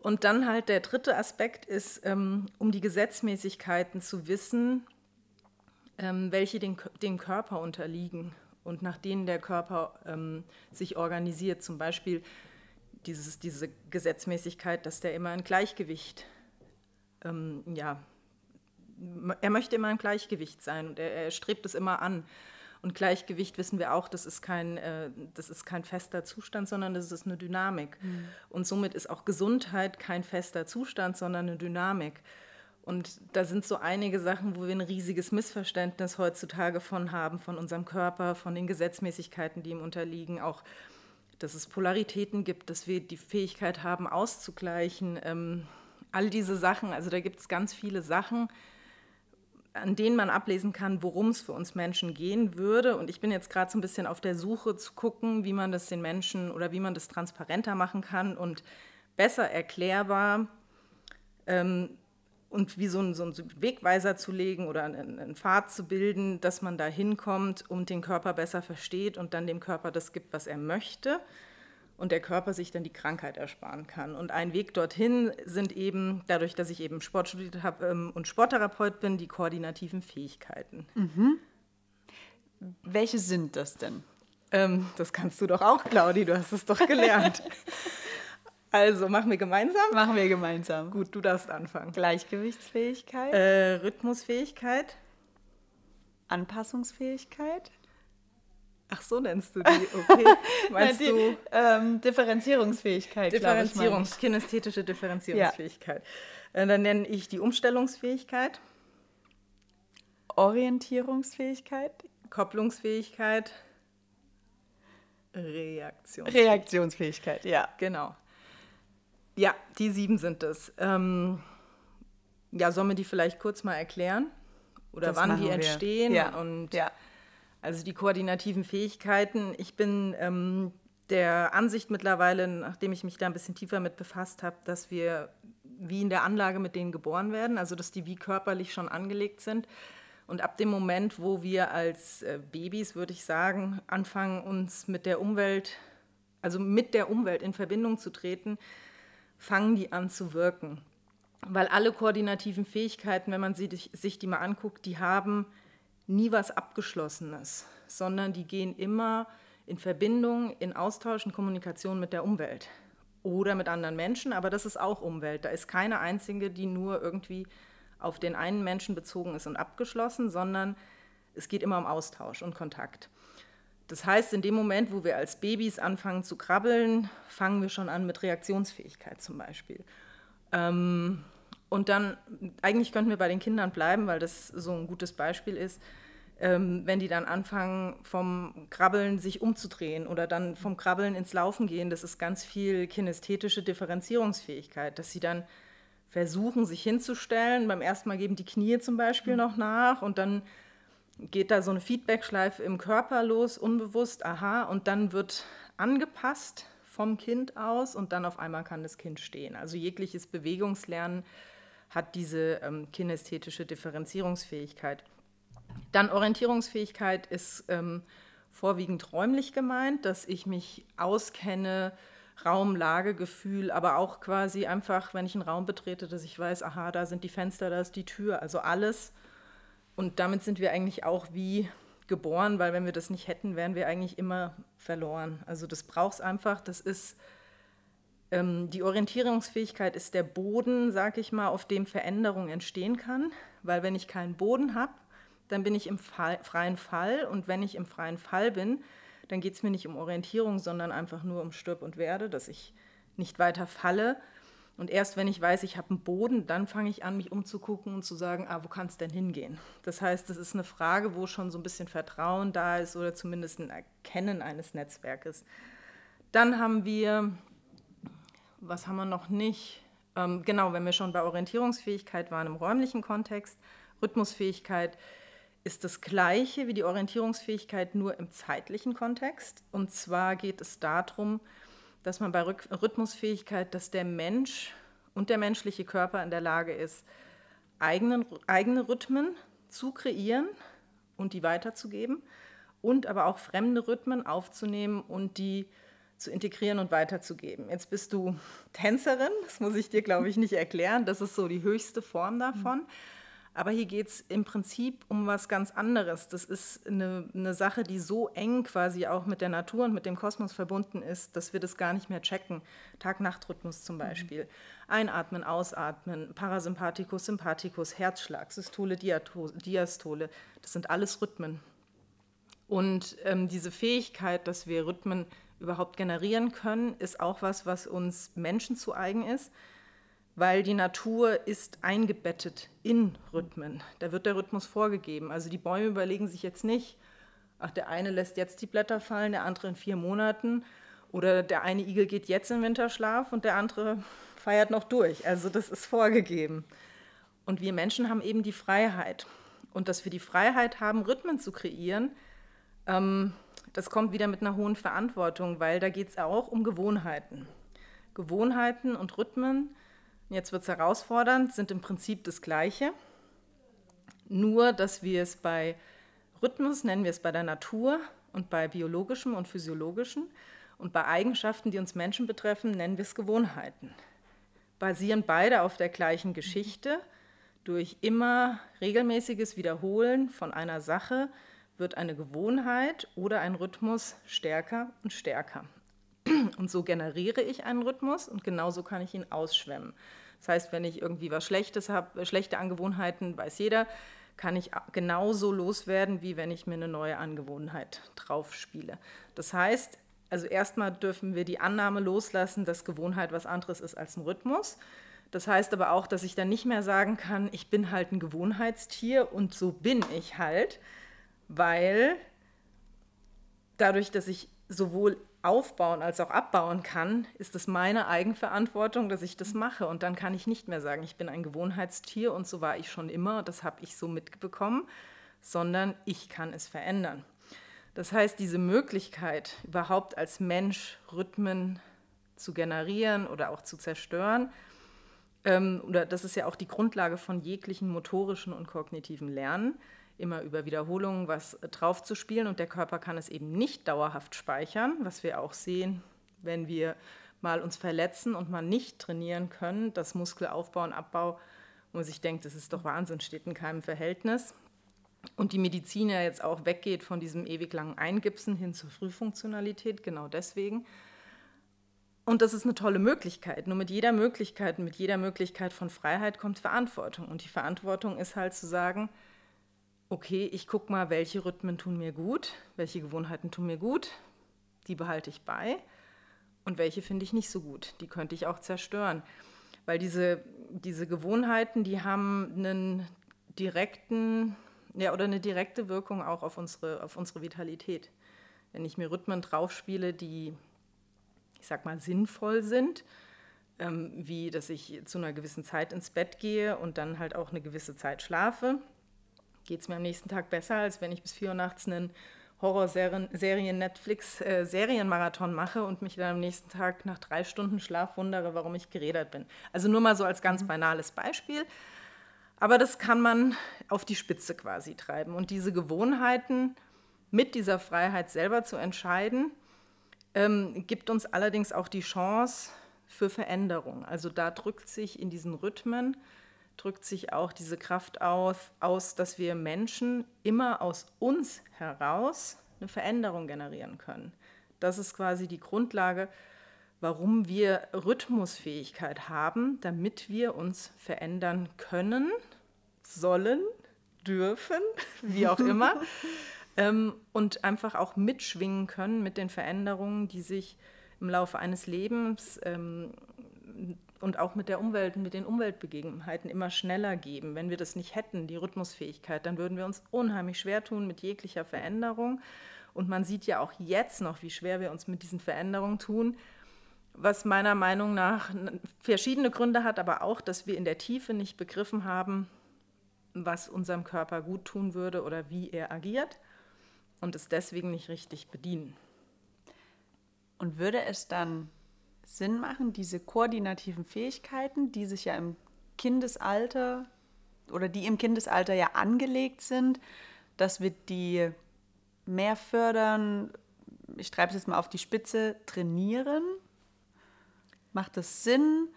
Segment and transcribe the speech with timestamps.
[0.00, 4.84] Und dann halt der dritte Aspekt ist, ähm, um die Gesetzmäßigkeiten zu wissen,
[5.96, 8.32] ähm, welche den, dem Körper unterliegen
[8.64, 10.42] und nach denen der Körper ähm,
[10.72, 11.62] sich organisiert.
[11.62, 12.22] Zum Beispiel
[13.08, 16.26] dieses, diese Gesetzmäßigkeit, dass der immer ein Gleichgewicht,
[17.24, 18.00] ähm, ja,
[19.40, 22.24] er möchte immer ein Gleichgewicht sein und er, er strebt es immer an.
[22.80, 26.94] Und Gleichgewicht wissen wir auch, das ist kein, äh, das ist kein fester Zustand, sondern
[26.94, 27.98] das ist eine Dynamik.
[28.02, 28.28] Mhm.
[28.50, 32.20] Und somit ist auch Gesundheit kein fester Zustand, sondern eine Dynamik.
[32.82, 37.58] Und da sind so einige Sachen, wo wir ein riesiges Missverständnis heutzutage von haben, von
[37.58, 40.62] unserem Körper, von den Gesetzmäßigkeiten, die ihm unterliegen, auch
[41.38, 45.18] dass es Polaritäten gibt, dass wir die Fähigkeit haben, auszugleichen.
[45.22, 45.66] Ähm,
[46.12, 48.48] all diese Sachen, also da gibt es ganz viele Sachen,
[49.74, 52.96] an denen man ablesen kann, worum es für uns Menschen gehen würde.
[52.96, 55.70] Und ich bin jetzt gerade so ein bisschen auf der Suche zu gucken, wie man
[55.70, 58.62] das den Menschen oder wie man das transparenter machen kann und
[59.16, 60.48] besser erklärbar
[61.46, 61.97] ähm,
[62.50, 66.40] und wie so ein, so ein, Wegweiser zu legen oder einen, einen Pfad zu bilden,
[66.40, 70.32] dass man da hinkommt und den Körper besser versteht und dann dem Körper das gibt,
[70.32, 71.20] was er möchte
[71.98, 74.14] und der Körper sich dann die Krankheit ersparen kann.
[74.14, 78.26] Und ein Weg dorthin sind eben, dadurch, dass ich eben Sport studiert habe ähm, und
[78.26, 80.86] Sporttherapeut bin, die koordinativen Fähigkeiten.
[80.94, 81.38] Mhm.
[82.82, 84.04] Welche sind das denn?
[84.52, 87.42] Ähm, das kannst du doch auch, Claudi, du hast es doch gelernt.
[88.70, 89.90] also, machen wir gemeinsam?
[89.92, 90.90] Machen wir gemeinsam.
[90.90, 91.92] Gut, du darfst anfangen.
[91.92, 93.32] Gleichgewichtsfähigkeit.
[93.32, 94.96] Äh, Rhythmusfähigkeit.
[96.28, 97.70] Anpassungsfähigkeit.
[98.90, 100.24] Ach so nennst du die, okay.
[100.70, 101.36] Meinst die, du?
[101.52, 103.32] Ähm, Differenzierungsfähigkeit.
[103.32, 106.02] Differenzierungs, ich, kinästhetische Differenzierungsfähigkeit.
[106.54, 106.62] Ja.
[106.62, 108.60] Äh, dann nenne ich die Umstellungsfähigkeit.
[110.36, 111.92] Orientierungsfähigkeit.
[112.30, 113.52] Kopplungsfähigkeit.
[115.34, 116.34] Reaktionsfähigkeit.
[116.34, 117.68] Reaktionsfähigkeit, ja.
[117.78, 118.14] Genau.
[119.38, 120.72] Ja, die sieben sind es.
[120.78, 121.38] Ähm,
[122.50, 124.26] ja, sollen wir die vielleicht kurz mal erklären?
[124.92, 126.12] Oder das wann die entstehen?
[126.12, 126.36] Ja.
[126.36, 126.90] Und ja.
[127.62, 129.54] Also die koordinativen Fähigkeiten.
[129.56, 130.72] Ich bin ähm,
[131.08, 135.28] der Ansicht mittlerweile, nachdem ich mich da ein bisschen tiefer mit befasst habe, dass wir
[135.62, 139.40] wie in der Anlage mit denen geboren werden, also dass die wie körperlich schon angelegt
[139.40, 139.68] sind.
[140.26, 145.06] Und ab dem Moment, wo wir als äh, Babys, würde ich sagen, anfangen, uns mit
[145.06, 145.76] der Umwelt,
[146.42, 148.58] also mit der Umwelt in Verbindung zu treten,
[149.38, 150.80] fangen die an zu wirken.
[151.46, 155.46] Weil alle koordinativen Fähigkeiten, wenn man sie, sich die mal anguckt, die haben
[156.06, 159.26] nie was Abgeschlossenes, sondern die gehen immer
[159.66, 162.68] in Verbindung, in Austausch, in Kommunikation mit der Umwelt
[163.22, 165.44] oder mit anderen Menschen, aber das ist auch Umwelt.
[165.44, 167.46] Da ist keine einzige, die nur irgendwie
[167.98, 170.76] auf den einen Menschen bezogen ist und abgeschlossen, sondern
[171.34, 173.10] es geht immer um Austausch und Kontakt.
[173.88, 177.88] Das heißt, in dem Moment, wo wir als Babys anfangen zu krabbeln, fangen wir schon
[177.88, 179.82] an mit Reaktionsfähigkeit zum Beispiel.
[180.52, 181.24] Ähm,
[181.70, 182.16] und dann,
[182.62, 185.80] eigentlich könnten wir bei den Kindern bleiben, weil das so ein gutes Beispiel ist,
[186.40, 191.66] ähm, wenn die dann anfangen, vom Krabbeln sich umzudrehen oder dann vom Krabbeln ins Laufen
[191.66, 195.44] gehen, das ist ganz viel kinästhetische Differenzierungsfähigkeit, dass sie dann
[196.10, 197.68] versuchen, sich hinzustellen.
[197.68, 199.38] Beim ersten Mal geben die Knie zum Beispiel mhm.
[199.38, 200.42] noch nach und dann
[201.18, 205.44] geht da so eine Feedbackschleife im Körper los, unbewusst, aha, und dann wird
[205.76, 209.56] angepasst vom Kind aus und dann auf einmal kann das Kind stehen.
[209.56, 211.24] Also jegliches Bewegungslernen
[211.90, 215.04] hat diese ähm, kinästhetische Differenzierungsfähigkeit.
[215.92, 218.02] Dann Orientierungsfähigkeit ist ähm,
[218.52, 221.92] vorwiegend räumlich gemeint, dass ich mich auskenne,
[222.44, 226.92] Raum, Lagegefühl, aber auch quasi einfach, wenn ich einen Raum betrete, dass ich weiß, aha,
[226.92, 229.12] da sind die Fenster, da ist die Tür, also alles
[229.98, 231.68] und damit sind wir eigentlich auch wie
[232.06, 235.42] geboren, weil wenn wir das nicht hätten, wären wir eigentlich immer verloren.
[235.44, 236.60] Also das braucht es einfach.
[236.60, 237.16] Das ist
[238.30, 243.32] ähm, die Orientierungsfähigkeit ist der Boden, sag ich mal, auf dem Veränderung entstehen kann.
[243.64, 244.92] Weil wenn ich keinen Boden habe,
[245.48, 247.24] dann bin ich im Fall, freien Fall.
[247.24, 248.84] Und wenn ich im freien Fall bin,
[249.26, 252.46] dann geht es mir nicht um Orientierung, sondern einfach nur um Stirb und Werde, dass
[252.46, 252.72] ich
[253.16, 254.16] nicht weiter falle.
[254.78, 257.94] Und erst wenn ich weiß, ich habe einen Boden, dann fange ich an, mich umzugucken
[257.94, 259.58] und zu sagen, ah, wo kann es denn hingehen?
[259.82, 263.12] Das heißt, das ist eine Frage, wo schon so ein bisschen Vertrauen da ist oder
[263.12, 265.44] zumindest ein Erkennen eines Netzwerkes.
[266.30, 267.32] Dann haben wir,
[268.60, 269.82] was haben wir noch nicht?
[270.14, 273.58] Ähm, genau, wenn wir schon bei Orientierungsfähigkeit waren im räumlichen Kontext,
[274.00, 274.96] Rhythmusfähigkeit
[275.64, 279.64] ist das gleiche wie die Orientierungsfähigkeit nur im zeitlichen Kontext.
[279.72, 281.40] Und zwar geht es darum,
[282.02, 284.72] dass man bei Rhythmusfähigkeit, dass der Mensch
[285.14, 287.04] und der menschliche Körper in der Lage ist,
[287.78, 289.34] eigenen, eigene Rhythmen
[289.68, 290.48] zu kreieren
[291.16, 292.22] und die weiterzugeben
[292.80, 295.66] und aber auch fremde Rhythmen aufzunehmen und die
[296.16, 297.68] zu integrieren und weiterzugeben.
[297.70, 298.36] Jetzt bist du
[298.72, 301.04] Tänzerin, das muss ich dir, glaube ich, nicht erklären.
[301.04, 302.78] Das ist so die höchste Form davon.
[302.78, 302.86] Mhm.
[303.58, 306.28] Aber hier geht es im Prinzip um was ganz anderes.
[306.28, 310.06] Das ist eine, eine Sache, die so eng quasi auch mit der Natur und mit
[310.06, 312.62] dem Kosmos verbunden ist, dass wir das gar nicht mehr checken.
[313.00, 313.98] Tag-Nacht-Rhythmus zum mhm.
[313.98, 314.44] Beispiel.
[314.44, 314.48] Mhm.
[314.86, 320.30] Einatmen, ausatmen, Parasympathikus, Sympathikus, Herzschlag, Systole, Diastole.
[320.62, 321.58] Das sind alles Rhythmen.
[322.68, 325.26] Und ähm, diese Fähigkeit, dass wir Rhythmen
[325.58, 329.50] überhaupt generieren können, ist auch was, was uns Menschen zu eigen ist
[330.38, 333.82] weil die Natur ist eingebettet in Rhythmen.
[333.98, 335.32] Da wird der Rhythmus vorgegeben.
[335.32, 336.96] Also die Bäume überlegen sich jetzt nicht,
[337.58, 340.64] ach, der eine lässt jetzt die Blätter fallen, der andere in vier Monaten
[341.10, 344.02] oder der eine Igel geht jetzt in Winterschlaf und der andere
[344.36, 345.26] feiert noch durch.
[345.26, 346.64] Also das ist vorgegeben.
[347.44, 349.26] Und wir Menschen haben eben die Freiheit.
[349.72, 352.12] Und dass wir die Freiheit haben, Rhythmen zu kreieren,
[352.86, 353.32] ähm,
[353.72, 357.46] das kommt wieder mit einer hohen Verantwortung, weil da geht es auch um Gewohnheiten.
[358.14, 359.74] Gewohnheiten und Rhythmen
[360.30, 362.92] Jetzt wird es herausfordernd, sind im Prinzip das Gleiche.
[364.28, 365.76] Nur, dass wir es bei
[366.42, 367.98] Rhythmus, nennen wir es bei der Natur
[368.32, 370.24] und bei biologischem und physiologischem
[370.76, 373.94] und bei Eigenschaften, die uns Menschen betreffen, nennen wir es Gewohnheiten.
[374.78, 377.00] Basieren beide auf der gleichen Geschichte.
[377.64, 381.28] Durch immer regelmäßiges Wiederholen von einer Sache
[381.78, 385.64] wird eine Gewohnheit oder ein Rhythmus stärker und stärker.
[386.56, 389.92] Und so generiere ich einen Rhythmus und genauso kann ich ihn ausschwemmen.
[390.40, 393.86] Das heißt, wenn ich irgendwie was Schlechtes habe, schlechte Angewohnheiten, weiß jeder,
[394.36, 398.98] kann ich genauso loswerden, wie wenn ich mir eine neue Angewohnheit drauf spiele.
[399.34, 399.98] Das heißt,
[400.30, 404.78] also erstmal dürfen wir die Annahme loslassen, dass Gewohnheit was anderes ist als ein Rhythmus.
[405.30, 408.20] Das heißt aber auch, dass ich dann nicht mehr sagen kann, ich bin halt ein
[408.20, 410.80] Gewohnheitstier und so bin ich halt,
[411.48, 412.16] weil
[413.76, 415.16] dadurch, dass ich sowohl
[415.48, 419.86] aufbauen als auch abbauen kann, ist es meine Eigenverantwortung, dass ich das mache.
[419.86, 422.90] Und dann kann ich nicht mehr sagen, ich bin ein Gewohnheitstier und so war ich
[422.90, 424.86] schon immer, das habe ich so mitbekommen,
[425.40, 427.24] sondern ich kann es verändern.
[427.94, 431.80] Das heißt, diese Möglichkeit, überhaupt als Mensch Rhythmen
[432.36, 434.52] zu generieren oder auch zu zerstören,
[435.44, 439.78] ähm, oder das ist ja auch die Grundlage von jeglichen motorischen und kognitiven Lernen,
[440.18, 444.34] immer über Wiederholungen was drauf zu spielen und der Körper kann es eben nicht dauerhaft
[444.34, 446.02] speichern, was wir auch sehen,
[446.42, 446.96] wenn wir
[447.40, 451.38] mal uns verletzen und mal nicht trainieren können, dass Muskelaufbau und Abbau,
[451.92, 454.54] wo man sich denkt, das ist doch Wahnsinn, steht in keinem Verhältnis.
[455.36, 460.02] Und die Medizin ja jetzt auch weggeht von diesem ewig langen Eingipsen hin zur Frühfunktionalität,
[460.02, 460.86] genau deswegen.
[462.24, 463.66] Und das ist eine tolle Möglichkeit.
[463.66, 467.26] Nur mit jeder Möglichkeit, mit jeder Möglichkeit von Freiheit kommt Verantwortung.
[467.26, 469.08] Und die Verantwortung ist halt zu sagen,
[470.10, 474.10] okay, ich gucke mal, welche Rhythmen tun mir gut, welche Gewohnheiten tun mir gut,
[474.86, 475.76] die behalte ich bei
[476.64, 479.22] und welche finde ich nicht so gut, die könnte ich auch zerstören.
[479.86, 483.06] Weil diese, diese Gewohnheiten, die haben einen
[483.58, 484.56] direkten,
[484.94, 488.10] ja, oder eine direkte Wirkung auch auf unsere, auf unsere Vitalität.
[488.72, 490.54] Wenn ich mir Rhythmen draufspiele, die,
[491.58, 493.04] ich sag mal, sinnvoll sind,
[493.78, 497.50] ähm, wie dass ich zu einer gewissen Zeit ins Bett gehe und dann halt auch
[497.50, 498.80] eine gewisse Zeit schlafe,
[499.68, 502.10] geht es mir am nächsten Tag besser, als wenn ich bis 4 Uhr nachts einen
[502.62, 508.90] Horrorserien-Netflix-Serienmarathon mache und mich dann am nächsten Tag nach drei Stunden Schlaf wundere, warum ich
[508.90, 509.46] gerädert bin.
[509.72, 510.66] Also nur mal so als ganz mhm.
[510.68, 511.64] banales Beispiel.
[512.58, 513.54] Aber das kann man
[513.88, 515.34] auf die Spitze quasi treiben.
[515.34, 516.74] Und diese Gewohnheiten
[517.30, 519.52] mit dieser Freiheit selber zu entscheiden,
[520.34, 522.70] ähm, gibt uns allerdings auch die Chance
[523.06, 524.04] für Veränderung.
[524.04, 526.16] Also da drückt sich in diesen Rhythmen
[526.78, 532.88] drückt sich auch diese Kraft auf, aus, dass wir Menschen immer aus uns heraus eine
[532.88, 534.32] Veränderung generieren können.
[534.80, 536.28] Das ist quasi die Grundlage,
[537.00, 542.30] warum wir Rhythmusfähigkeit haben, damit wir uns verändern können,
[543.02, 543.60] sollen,
[544.26, 544.80] dürfen,
[545.22, 546.00] wie auch immer,
[546.76, 550.76] ähm, und einfach auch mitschwingen können mit den Veränderungen, die sich
[551.20, 553.12] im Laufe eines Lebens ähm,
[554.20, 557.54] und auch mit der Umwelt, mit den Umweltbegebenheiten immer schneller geben.
[557.54, 561.20] Wenn wir das nicht hätten, die Rhythmusfähigkeit, dann würden wir uns unheimlich schwer tun mit
[561.20, 562.40] jeglicher Veränderung.
[562.94, 566.36] Und man sieht ja auch jetzt noch, wie schwer wir uns mit diesen Veränderungen tun,
[567.14, 568.50] was meiner Meinung nach
[569.00, 572.48] verschiedene Gründe hat, aber auch, dass wir in der Tiefe nicht begriffen haben,
[573.34, 576.38] was unserem Körper gut tun würde oder wie er agiert
[577.20, 578.96] und es deswegen nicht richtig bedienen.
[580.58, 581.70] Und würde es dann
[582.28, 585.56] Sinn machen, diese koordinativen Fähigkeiten, die sich ja im
[585.96, 587.06] Kindesalter
[587.72, 589.98] oder die im Kindesalter ja angelegt sind,
[590.58, 591.50] dass wir die
[592.26, 593.50] mehr fördern,
[594.16, 596.42] ich treibe es jetzt mal auf die Spitze, trainieren?
[597.94, 598.88] Macht das Sinn?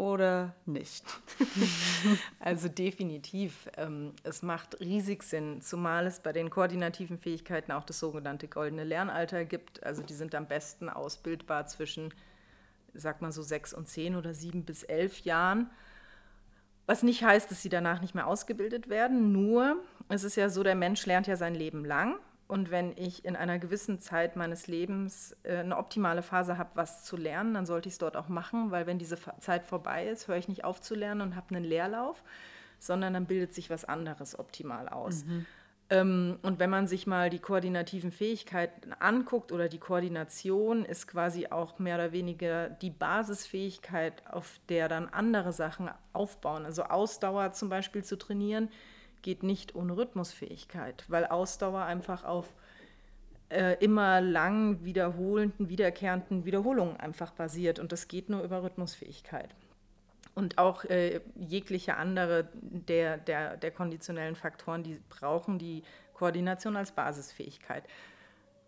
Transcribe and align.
Oder 0.00 0.54
nicht? 0.64 1.04
also 2.40 2.68
definitiv. 2.68 3.68
Ähm, 3.76 4.14
es 4.22 4.42
macht 4.42 4.80
riesig 4.80 5.22
Sinn, 5.22 5.60
zumal 5.60 6.06
es 6.06 6.20
bei 6.20 6.32
den 6.32 6.48
koordinativen 6.48 7.18
Fähigkeiten 7.18 7.70
auch 7.70 7.84
das 7.84 8.00
sogenannte 8.00 8.48
goldene 8.48 8.84
Lernalter 8.84 9.44
gibt. 9.44 9.82
Also 9.84 10.02
die 10.02 10.14
sind 10.14 10.34
am 10.34 10.46
besten 10.46 10.88
ausbildbar 10.88 11.66
zwischen, 11.66 12.14
sag 12.94 13.20
mal 13.20 13.30
so, 13.30 13.42
sechs 13.42 13.74
und 13.74 13.88
zehn 13.88 14.16
oder 14.16 14.32
sieben 14.32 14.64
bis 14.64 14.84
elf 14.84 15.20
Jahren. 15.20 15.68
Was 16.86 17.02
nicht 17.02 17.22
heißt, 17.22 17.50
dass 17.50 17.60
sie 17.60 17.68
danach 17.68 18.00
nicht 18.00 18.14
mehr 18.14 18.26
ausgebildet 18.26 18.88
werden, 18.88 19.32
nur 19.32 19.76
es 20.08 20.24
ist 20.24 20.36
ja 20.36 20.48
so, 20.48 20.62
der 20.62 20.74
Mensch 20.74 21.04
lernt 21.04 21.26
ja 21.26 21.36
sein 21.36 21.54
Leben 21.54 21.84
lang 21.84 22.16
und 22.50 22.72
wenn 22.72 22.96
ich 22.96 23.24
in 23.24 23.36
einer 23.36 23.60
gewissen 23.60 24.00
Zeit 24.00 24.34
meines 24.34 24.66
Lebens 24.66 25.36
äh, 25.44 25.58
eine 25.58 25.76
optimale 25.76 26.22
Phase 26.22 26.58
habe, 26.58 26.70
was 26.74 27.04
zu 27.04 27.16
lernen, 27.16 27.54
dann 27.54 27.64
sollte 27.64 27.88
ich 27.88 27.94
es 27.94 27.98
dort 27.98 28.16
auch 28.16 28.28
machen, 28.28 28.72
weil 28.72 28.86
wenn 28.86 28.98
diese 28.98 29.16
Zeit 29.38 29.64
vorbei 29.64 30.08
ist, 30.08 30.26
höre 30.26 30.36
ich 30.36 30.48
nicht 30.48 30.64
auf 30.64 30.80
zu 30.80 30.96
lernen 30.96 31.20
und 31.20 31.36
habe 31.36 31.54
einen 31.54 31.64
Leerlauf, 31.64 32.24
sondern 32.80 33.14
dann 33.14 33.26
bildet 33.26 33.54
sich 33.54 33.70
was 33.70 33.84
anderes 33.84 34.36
optimal 34.36 34.88
aus. 34.88 35.24
Mhm. 35.24 35.46
Ähm, 35.90 36.38
und 36.42 36.58
wenn 36.58 36.70
man 36.70 36.88
sich 36.88 37.06
mal 37.06 37.30
die 37.30 37.38
koordinativen 37.38 38.10
Fähigkeiten 38.10 38.92
anguckt 38.98 39.52
oder 39.52 39.68
die 39.68 39.78
Koordination 39.78 40.84
ist 40.84 41.06
quasi 41.06 41.46
auch 41.46 41.78
mehr 41.78 41.94
oder 41.96 42.10
weniger 42.10 42.68
die 42.68 42.90
Basisfähigkeit, 42.90 44.24
auf 44.28 44.60
der 44.68 44.88
dann 44.88 45.08
andere 45.08 45.52
Sachen 45.52 45.88
aufbauen. 46.12 46.64
Also 46.64 46.82
Ausdauer 46.82 47.52
zum 47.52 47.68
Beispiel 47.68 48.02
zu 48.02 48.18
trainieren, 48.18 48.70
geht 49.22 49.42
nicht 49.42 49.74
ohne 49.74 49.96
Rhythmusfähigkeit, 49.96 51.04
weil 51.08 51.26
Ausdauer 51.26 51.82
einfach 51.82 52.24
auf 52.24 52.52
äh, 53.50 53.76
immer 53.80 54.20
lang 54.20 54.84
wiederholenden, 54.84 55.68
wiederkehrenden 55.68 56.44
Wiederholungen 56.44 56.96
einfach 56.96 57.32
basiert 57.32 57.78
und 57.78 57.92
das 57.92 58.08
geht 58.08 58.28
nur 58.28 58.42
über 58.42 58.62
Rhythmusfähigkeit. 58.62 59.54
Und 60.34 60.58
auch 60.58 60.84
äh, 60.84 61.20
jegliche 61.34 61.96
andere 61.96 62.48
der, 62.52 63.18
der, 63.18 63.56
der 63.56 63.70
konditionellen 63.72 64.36
Faktoren, 64.36 64.82
die 64.82 65.00
brauchen 65.08 65.58
die 65.58 65.82
Koordination 66.14 66.76
als 66.76 66.92
Basisfähigkeit. 66.92 67.84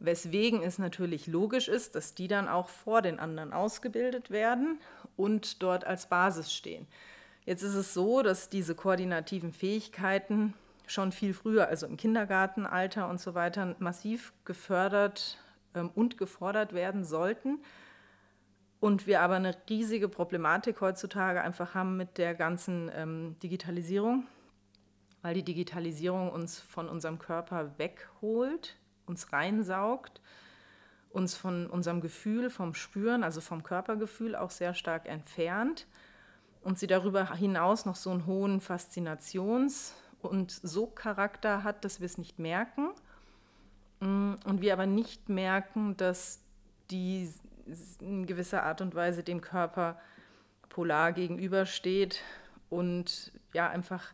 Weswegen 0.01 0.63
es 0.63 0.79
natürlich 0.79 1.29
logisch 1.29 1.69
ist, 1.69 1.95
dass 1.95 2.15
die 2.15 2.27
dann 2.27 2.49
auch 2.49 2.69
vor 2.69 3.03
den 3.03 3.21
anderen 3.21 3.53
ausgebildet 3.53 4.31
werden 4.33 4.81
und 5.17 5.63
dort 5.63 5.85
als 5.85 6.09
Basis 6.09 6.53
stehen. 6.53 6.89
Jetzt 7.45 7.63
ist 7.63 7.75
es 7.75 7.95
so, 7.95 8.23
dass 8.23 8.49
diese 8.49 8.75
koordinativen 8.75 9.53
Fähigkeiten 9.53 10.55
schon 10.87 11.13
viel 11.13 11.35
früher, 11.35 11.69
also 11.69 11.87
im 11.87 11.97
Kindergartenalter 11.97 13.09
und 13.09 13.21
so 13.21 13.35
weiter, 13.35 13.75
massiv 13.79 14.33
gefördert 14.45 15.39
ähm, 15.75 15.91
und 15.95 16.19
gefordert 16.19 16.73
werden 16.73 17.05
sollten. 17.05 17.59
Und 18.81 19.07
wir 19.07 19.21
aber 19.21 19.37
eine 19.37 19.57
riesige 19.69 20.09
Problematik 20.09 20.81
heutzutage 20.81 21.41
einfach 21.41 21.75
haben 21.75 21.97
mit 21.97 22.19
der 22.19 22.35
ganzen 22.35 22.91
ähm, 22.95 23.37
Digitalisierung 23.43 24.27
weil 25.23 25.35
die 25.35 25.45
Digitalisierung 25.45 26.31
uns 26.31 26.61
von 26.61 26.89
unserem 26.89 27.19
Körper 27.19 27.79
wegholt, 27.79 28.77
uns 29.07 29.33
reinsaugt, 29.33 30.21
uns 31.11 31.37
von 31.37 31.69
unserem 31.69 32.01
Gefühl, 32.01 32.51
vom 32.51 32.75
Spüren, 32.75 33.23
also 33.23 33.41
vom 33.41 33.63
Körpergefühl 33.63 34.35
auch 34.35 34.51
sehr 34.51 34.75
stark 34.75 35.07
entfernt 35.07 35.87
und 36.63 36.79
sie 36.79 36.87
darüber 36.87 37.35
hinaus 37.35 37.87
noch 37.87 37.97
so 37.97 38.11
einen 38.11 38.27
hohen 38.27 38.61
Faszinations- 38.61 39.93
und 40.23 40.51
Sogcharakter 40.51 41.65
hat, 41.65 41.85
dass 41.85 42.01
wir 42.01 42.07
es 42.07 42.19
nicht 42.19 42.39
merken 42.39 42.91
mm, 44.01 44.35
und 44.45 44.61
wir 44.61 44.73
aber 44.73 44.87
nicht 44.87 45.29
merken, 45.29 45.97
dass 45.97 46.41
die 46.91 47.29
in 48.01 48.27
gewisser 48.27 48.63
Art 48.63 48.81
und 48.81 48.95
Weise 48.95 49.23
dem 49.23 49.41
Körper 49.41 50.01
polar 50.69 51.13
gegenübersteht 51.13 52.23
und 52.71 53.33
ja 53.53 53.69
einfach 53.69 54.13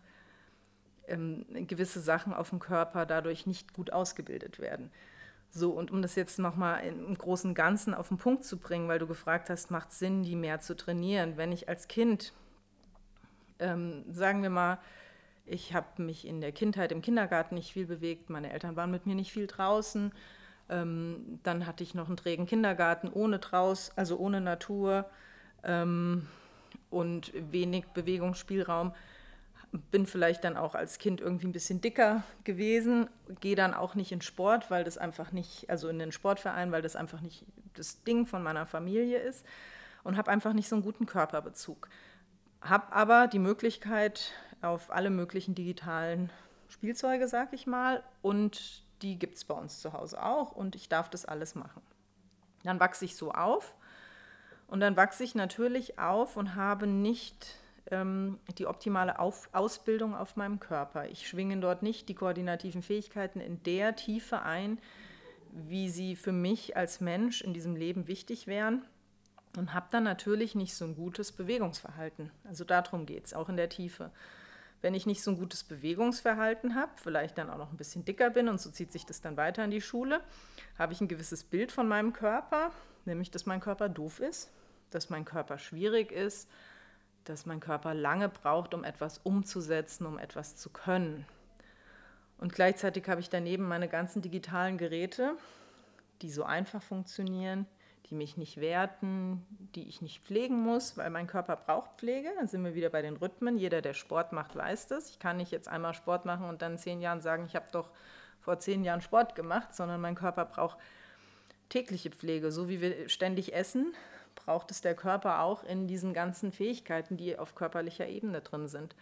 ähm, 1.06 1.46
gewisse 1.66 2.00
Sachen 2.00 2.32
auf 2.34 2.50
dem 2.50 2.58
Körper 2.58 3.06
dadurch 3.06 3.46
nicht 3.46 3.72
gut 3.72 3.92
ausgebildet 3.92 4.58
werden. 4.58 4.90
So, 5.50 5.70
und 5.70 5.90
um 5.90 6.02
das 6.02 6.14
jetzt 6.14 6.38
nochmal 6.38 6.84
im 6.84 7.16
großen 7.16 7.54
Ganzen 7.54 7.94
auf 7.94 8.08
den 8.08 8.18
Punkt 8.18 8.44
zu 8.44 8.58
bringen, 8.58 8.88
weil 8.88 8.98
du 8.98 9.06
gefragt 9.06 9.48
hast, 9.50 9.70
macht 9.70 9.90
es 9.90 9.98
Sinn, 9.98 10.22
die 10.22 10.36
mehr 10.36 10.60
zu 10.60 10.76
trainieren? 10.76 11.36
Wenn 11.36 11.52
ich 11.52 11.68
als 11.68 11.88
Kind, 11.88 12.32
ähm, 13.58 14.04
sagen 14.12 14.42
wir 14.42 14.50
mal, 14.50 14.78
ich 15.46 15.72
habe 15.72 16.02
mich 16.02 16.26
in 16.26 16.40
der 16.40 16.52
Kindheit 16.52 16.92
im 16.92 17.00
Kindergarten 17.00 17.54
nicht 17.54 17.72
viel 17.72 17.86
bewegt, 17.86 18.28
meine 18.28 18.52
Eltern 18.52 18.76
waren 18.76 18.90
mit 18.90 19.06
mir 19.06 19.14
nicht 19.14 19.32
viel 19.32 19.46
draußen, 19.46 20.12
ähm, 20.68 21.40
dann 21.42 21.66
hatte 21.66 21.82
ich 21.82 21.94
noch 21.94 22.08
einen 22.08 22.18
trägen 22.18 22.46
Kindergarten 22.46 23.08
ohne 23.08 23.38
draus, 23.38 23.90
also 23.96 24.18
ohne 24.18 24.42
Natur 24.42 25.06
ähm, 25.64 26.28
und 26.90 27.32
wenig 27.50 27.86
Bewegungsspielraum 27.94 28.92
bin 29.72 30.06
vielleicht 30.06 30.44
dann 30.44 30.56
auch 30.56 30.74
als 30.74 30.98
Kind 30.98 31.20
irgendwie 31.20 31.46
ein 31.46 31.52
bisschen 31.52 31.80
dicker 31.80 32.22
gewesen, 32.44 33.08
gehe 33.40 33.56
dann 33.56 33.74
auch 33.74 33.94
nicht 33.94 34.12
in 34.12 34.22
Sport, 34.22 34.70
weil 34.70 34.84
das 34.84 34.96
einfach 34.96 35.32
nicht, 35.32 35.68
also 35.68 35.88
in 35.88 35.98
den 35.98 36.12
Sportverein, 36.12 36.72
weil 36.72 36.82
das 36.82 36.96
einfach 36.96 37.20
nicht 37.20 37.44
das 37.74 38.02
Ding 38.04 38.26
von 38.26 38.42
meiner 38.42 38.66
Familie 38.66 39.18
ist 39.18 39.44
und 40.04 40.16
habe 40.16 40.30
einfach 40.30 40.52
nicht 40.52 40.68
so 40.68 40.76
einen 40.76 40.84
guten 40.84 41.06
Körperbezug. 41.06 41.88
Habe 42.62 42.92
aber 42.92 43.26
die 43.26 43.38
Möglichkeit 43.38 44.32
auf 44.62 44.90
alle 44.90 45.10
möglichen 45.10 45.54
digitalen 45.54 46.30
Spielzeuge, 46.68 47.28
sag 47.28 47.52
ich 47.52 47.66
mal, 47.66 48.02
und 48.22 48.82
die 49.02 49.18
gibt 49.18 49.36
es 49.36 49.44
bei 49.44 49.54
uns 49.54 49.80
zu 49.80 49.92
Hause 49.92 50.22
auch 50.22 50.52
und 50.52 50.74
ich 50.74 50.88
darf 50.88 51.08
das 51.08 51.24
alles 51.24 51.54
machen. 51.54 51.82
Dann 52.64 52.80
wachse 52.80 53.04
ich 53.04 53.16
so 53.16 53.32
auf 53.32 53.74
und 54.66 54.80
dann 54.80 54.96
wachse 54.96 55.24
ich 55.24 55.34
natürlich 55.34 55.98
auf 55.98 56.36
und 56.36 56.56
habe 56.56 56.86
nicht 56.86 57.54
ähm, 57.90 58.38
die 58.58 58.66
optimale 58.66 59.18
auf 59.18 59.48
Ausbildung 59.52 60.14
auf 60.14 60.36
meinem 60.36 60.60
Körper. 60.60 61.08
Ich 61.08 61.28
schwinge 61.28 61.58
dort 61.58 61.82
nicht 61.82 62.08
die 62.08 62.14
koordinativen 62.14 62.82
Fähigkeiten 62.82 63.40
in 63.40 63.62
der 63.62 63.96
Tiefe 63.96 64.42
ein, 64.42 64.78
wie 65.52 65.88
sie 65.88 66.16
für 66.16 66.32
mich 66.32 66.76
als 66.76 67.00
Mensch 67.00 67.40
in 67.40 67.54
diesem 67.54 67.76
Leben 67.76 68.06
wichtig 68.06 68.46
wären 68.46 68.84
und 69.56 69.74
habe 69.74 69.86
dann 69.90 70.04
natürlich 70.04 70.54
nicht 70.54 70.74
so 70.74 70.84
ein 70.84 70.94
gutes 70.94 71.32
Bewegungsverhalten. 71.32 72.30
Also 72.44 72.64
darum 72.64 73.06
geht 73.06 73.26
es, 73.26 73.34
auch 73.34 73.48
in 73.48 73.56
der 73.56 73.68
Tiefe. 73.68 74.10
Wenn 74.80 74.94
ich 74.94 75.06
nicht 75.06 75.22
so 75.22 75.32
ein 75.32 75.38
gutes 75.38 75.64
Bewegungsverhalten 75.64 76.76
habe, 76.76 76.92
vielleicht 76.96 77.36
dann 77.38 77.50
auch 77.50 77.58
noch 77.58 77.72
ein 77.72 77.76
bisschen 77.76 78.04
dicker 78.04 78.30
bin 78.30 78.48
und 78.48 78.60
so 78.60 78.70
zieht 78.70 78.92
sich 78.92 79.04
das 79.04 79.20
dann 79.20 79.36
weiter 79.36 79.64
in 79.64 79.72
die 79.72 79.80
Schule, 79.80 80.20
habe 80.78 80.92
ich 80.92 81.00
ein 81.00 81.08
gewisses 81.08 81.42
Bild 81.42 81.72
von 81.72 81.88
meinem 81.88 82.12
Körper, 82.12 82.70
nämlich 83.04 83.30
dass 83.30 83.46
mein 83.46 83.60
Körper 83.60 83.88
doof 83.88 84.20
ist, 84.20 84.52
dass 84.90 85.10
mein 85.10 85.24
Körper 85.24 85.58
schwierig 85.58 86.12
ist, 86.12 86.48
dass 87.28 87.46
mein 87.46 87.60
Körper 87.60 87.94
lange 87.94 88.28
braucht, 88.28 88.74
um 88.74 88.84
etwas 88.84 89.18
umzusetzen, 89.18 90.06
um 90.06 90.18
etwas 90.18 90.56
zu 90.56 90.70
können. 90.70 91.26
Und 92.38 92.52
gleichzeitig 92.52 93.08
habe 93.08 93.20
ich 93.20 93.30
daneben 93.30 93.66
meine 93.66 93.88
ganzen 93.88 94.22
digitalen 94.22 94.78
Geräte, 94.78 95.36
die 96.22 96.30
so 96.30 96.44
einfach 96.44 96.82
funktionieren, 96.82 97.66
die 98.10 98.14
mich 98.14 98.36
nicht 98.36 98.60
werten, 98.60 99.44
die 99.74 99.88
ich 99.88 100.00
nicht 100.00 100.22
pflegen 100.24 100.60
muss, 100.60 100.96
weil 100.96 101.10
mein 101.10 101.26
Körper 101.26 101.56
braucht 101.56 101.98
Pflege. 101.98 102.30
Dann 102.38 102.48
sind 102.48 102.64
wir 102.64 102.74
wieder 102.74 102.88
bei 102.88 103.02
den 103.02 103.16
Rhythmen. 103.16 103.58
Jeder, 103.58 103.82
der 103.82 103.94
Sport 103.94 104.32
macht, 104.32 104.56
weiß 104.56 104.86
das. 104.86 105.10
Ich 105.10 105.18
kann 105.18 105.36
nicht 105.36 105.50
jetzt 105.50 105.68
einmal 105.68 105.94
Sport 105.94 106.24
machen 106.24 106.48
und 106.48 106.62
dann 106.62 106.72
in 106.72 106.78
zehn 106.78 107.00
Jahren 107.00 107.20
sagen, 107.20 107.44
ich 107.46 107.54
habe 107.54 107.66
doch 107.70 107.90
vor 108.40 108.58
zehn 108.58 108.84
Jahren 108.84 109.02
Sport 109.02 109.34
gemacht, 109.34 109.74
sondern 109.74 110.00
mein 110.00 110.14
Körper 110.14 110.46
braucht 110.46 110.78
tägliche 111.68 112.10
Pflege. 112.10 112.50
So 112.50 112.68
wie 112.68 112.80
wir 112.80 113.08
ständig 113.08 113.52
essen, 113.52 113.94
braucht 114.44 114.70
es 114.70 114.80
der 114.80 114.94
Körper 114.94 115.40
auch 115.40 115.64
in 115.64 115.86
diesen 115.86 116.14
ganzen 116.14 116.52
Fähigkeiten, 116.52 117.16
die 117.16 117.38
auf 117.38 117.54
körperlicher 117.54 118.06
Ebene 118.06 118.40
drin 118.40 118.68
sind. 118.68 118.94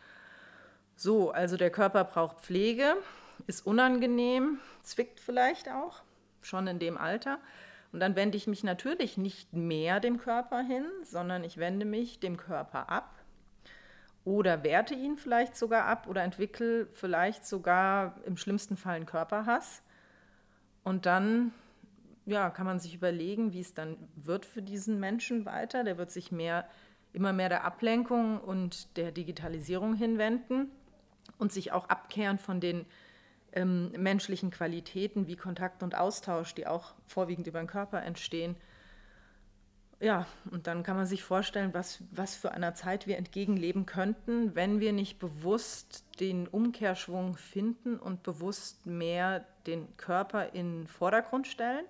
So, 0.96 1.30
also 1.30 1.56
der 1.56 1.70
Körper 1.70 2.04
braucht 2.04 2.40
Pflege, 2.40 2.94
ist 3.46 3.66
unangenehm, 3.66 4.58
zwickt 4.82 5.20
vielleicht 5.20 5.68
auch, 5.68 6.02
schon 6.40 6.66
in 6.66 6.78
dem 6.78 6.96
Alter. 6.96 7.38
Und 7.92 8.00
dann 8.00 8.16
wende 8.16 8.36
ich 8.36 8.46
mich 8.46 8.64
natürlich 8.64 9.16
nicht 9.16 9.52
mehr 9.52 10.00
dem 10.00 10.18
Körper 10.18 10.60
hin, 10.60 10.86
sondern 11.04 11.44
ich 11.44 11.58
wende 11.58 11.86
mich 11.86 12.20
dem 12.20 12.36
Körper 12.36 12.90
ab 12.90 13.14
oder 14.24 14.64
werte 14.64 14.94
ihn 14.94 15.16
vielleicht 15.16 15.56
sogar 15.56 15.84
ab 15.84 16.08
oder 16.08 16.22
entwickle 16.22 16.88
vielleicht 16.94 17.46
sogar 17.46 18.16
im 18.24 18.36
schlimmsten 18.36 18.76
Fall 18.76 18.96
einen 18.96 19.06
Körperhass. 19.06 19.82
Und 20.82 21.06
dann 21.06 21.52
ja, 22.26 22.50
kann 22.50 22.66
man 22.66 22.80
sich 22.80 22.94
überlegen, 22.94 23.52
wie 23.52 23.60
es 23.60 23.72
dann 23.72 23.96
wird 24.16 24.44
für 24.44 24.60
diesen 24.60 24.98
Menschen 24.98 25.46
weiter. 25.46 25.84
Der 25.84 25.96
wird 25.96 26.10
sich 26.10 26.32
mehr, 26.32 26.68
immer 27.12 27.32
mehr 27.32 27.48
der 27.48 27.64
Ablenkung 27.64 28.40
und 28.40 28.96
der 28.96 29.12
Digitalisierung 29.12 29.94
hinwenden 29.94 30.70
und 31.38 31.52
sich 31.52 31.72
auch 31.72 31.88
abkehren 31.88 32.38
von 32.38 32.60
den 32.60 32.84
ähm, 33.52 33.92
menschlichen 33.92 34.50
Qualitäten 34.50 35.28
wie 35.28 35.36
Kontakt 35.36 35.84
und 35.84 35.94
Austausch, 35.94 36.52
die 36.54 36.66
auch 36.66 36.94
vorwiegend 37.06 37.46
über 37.46 37.60
den 37.60 37.68
Körper 37.68 38.02
entstehen. 38.02 38.56
Ja, 40.00 40.26
und 40.50 40.66
dann 40.66 40.82
kann 40.82 40.96
man 40.96 41.06
sich 41.06 41.22
vorstellen, 41.22 41.72
was, 41.72 42.02
was 42.10 42.36
für 42.36 42.50
einer 42.50 42.74
Zeit 42.74 43.06
wir 43.06 43.16
entgegenleben 43.16 43.86
könnten, 43.86 44.54
wenn 44.54 44.78
wir 44.80 44.92
nicht 44.92 45.18
bewusst 45.18 46.04
den 46.20 46.48
Umkehrschwung 46.48 47.36
finden 47.36 47.98
und 47.98 48.22
bewusst 48.22 48.84
mehr 48.84 49.46
den 49.66 49.96
Körper 49.96 50.52
in 50.52 50.80
den 50.80 50.86
Vordergrund 50.86 51.46
stellen 51.46 51.86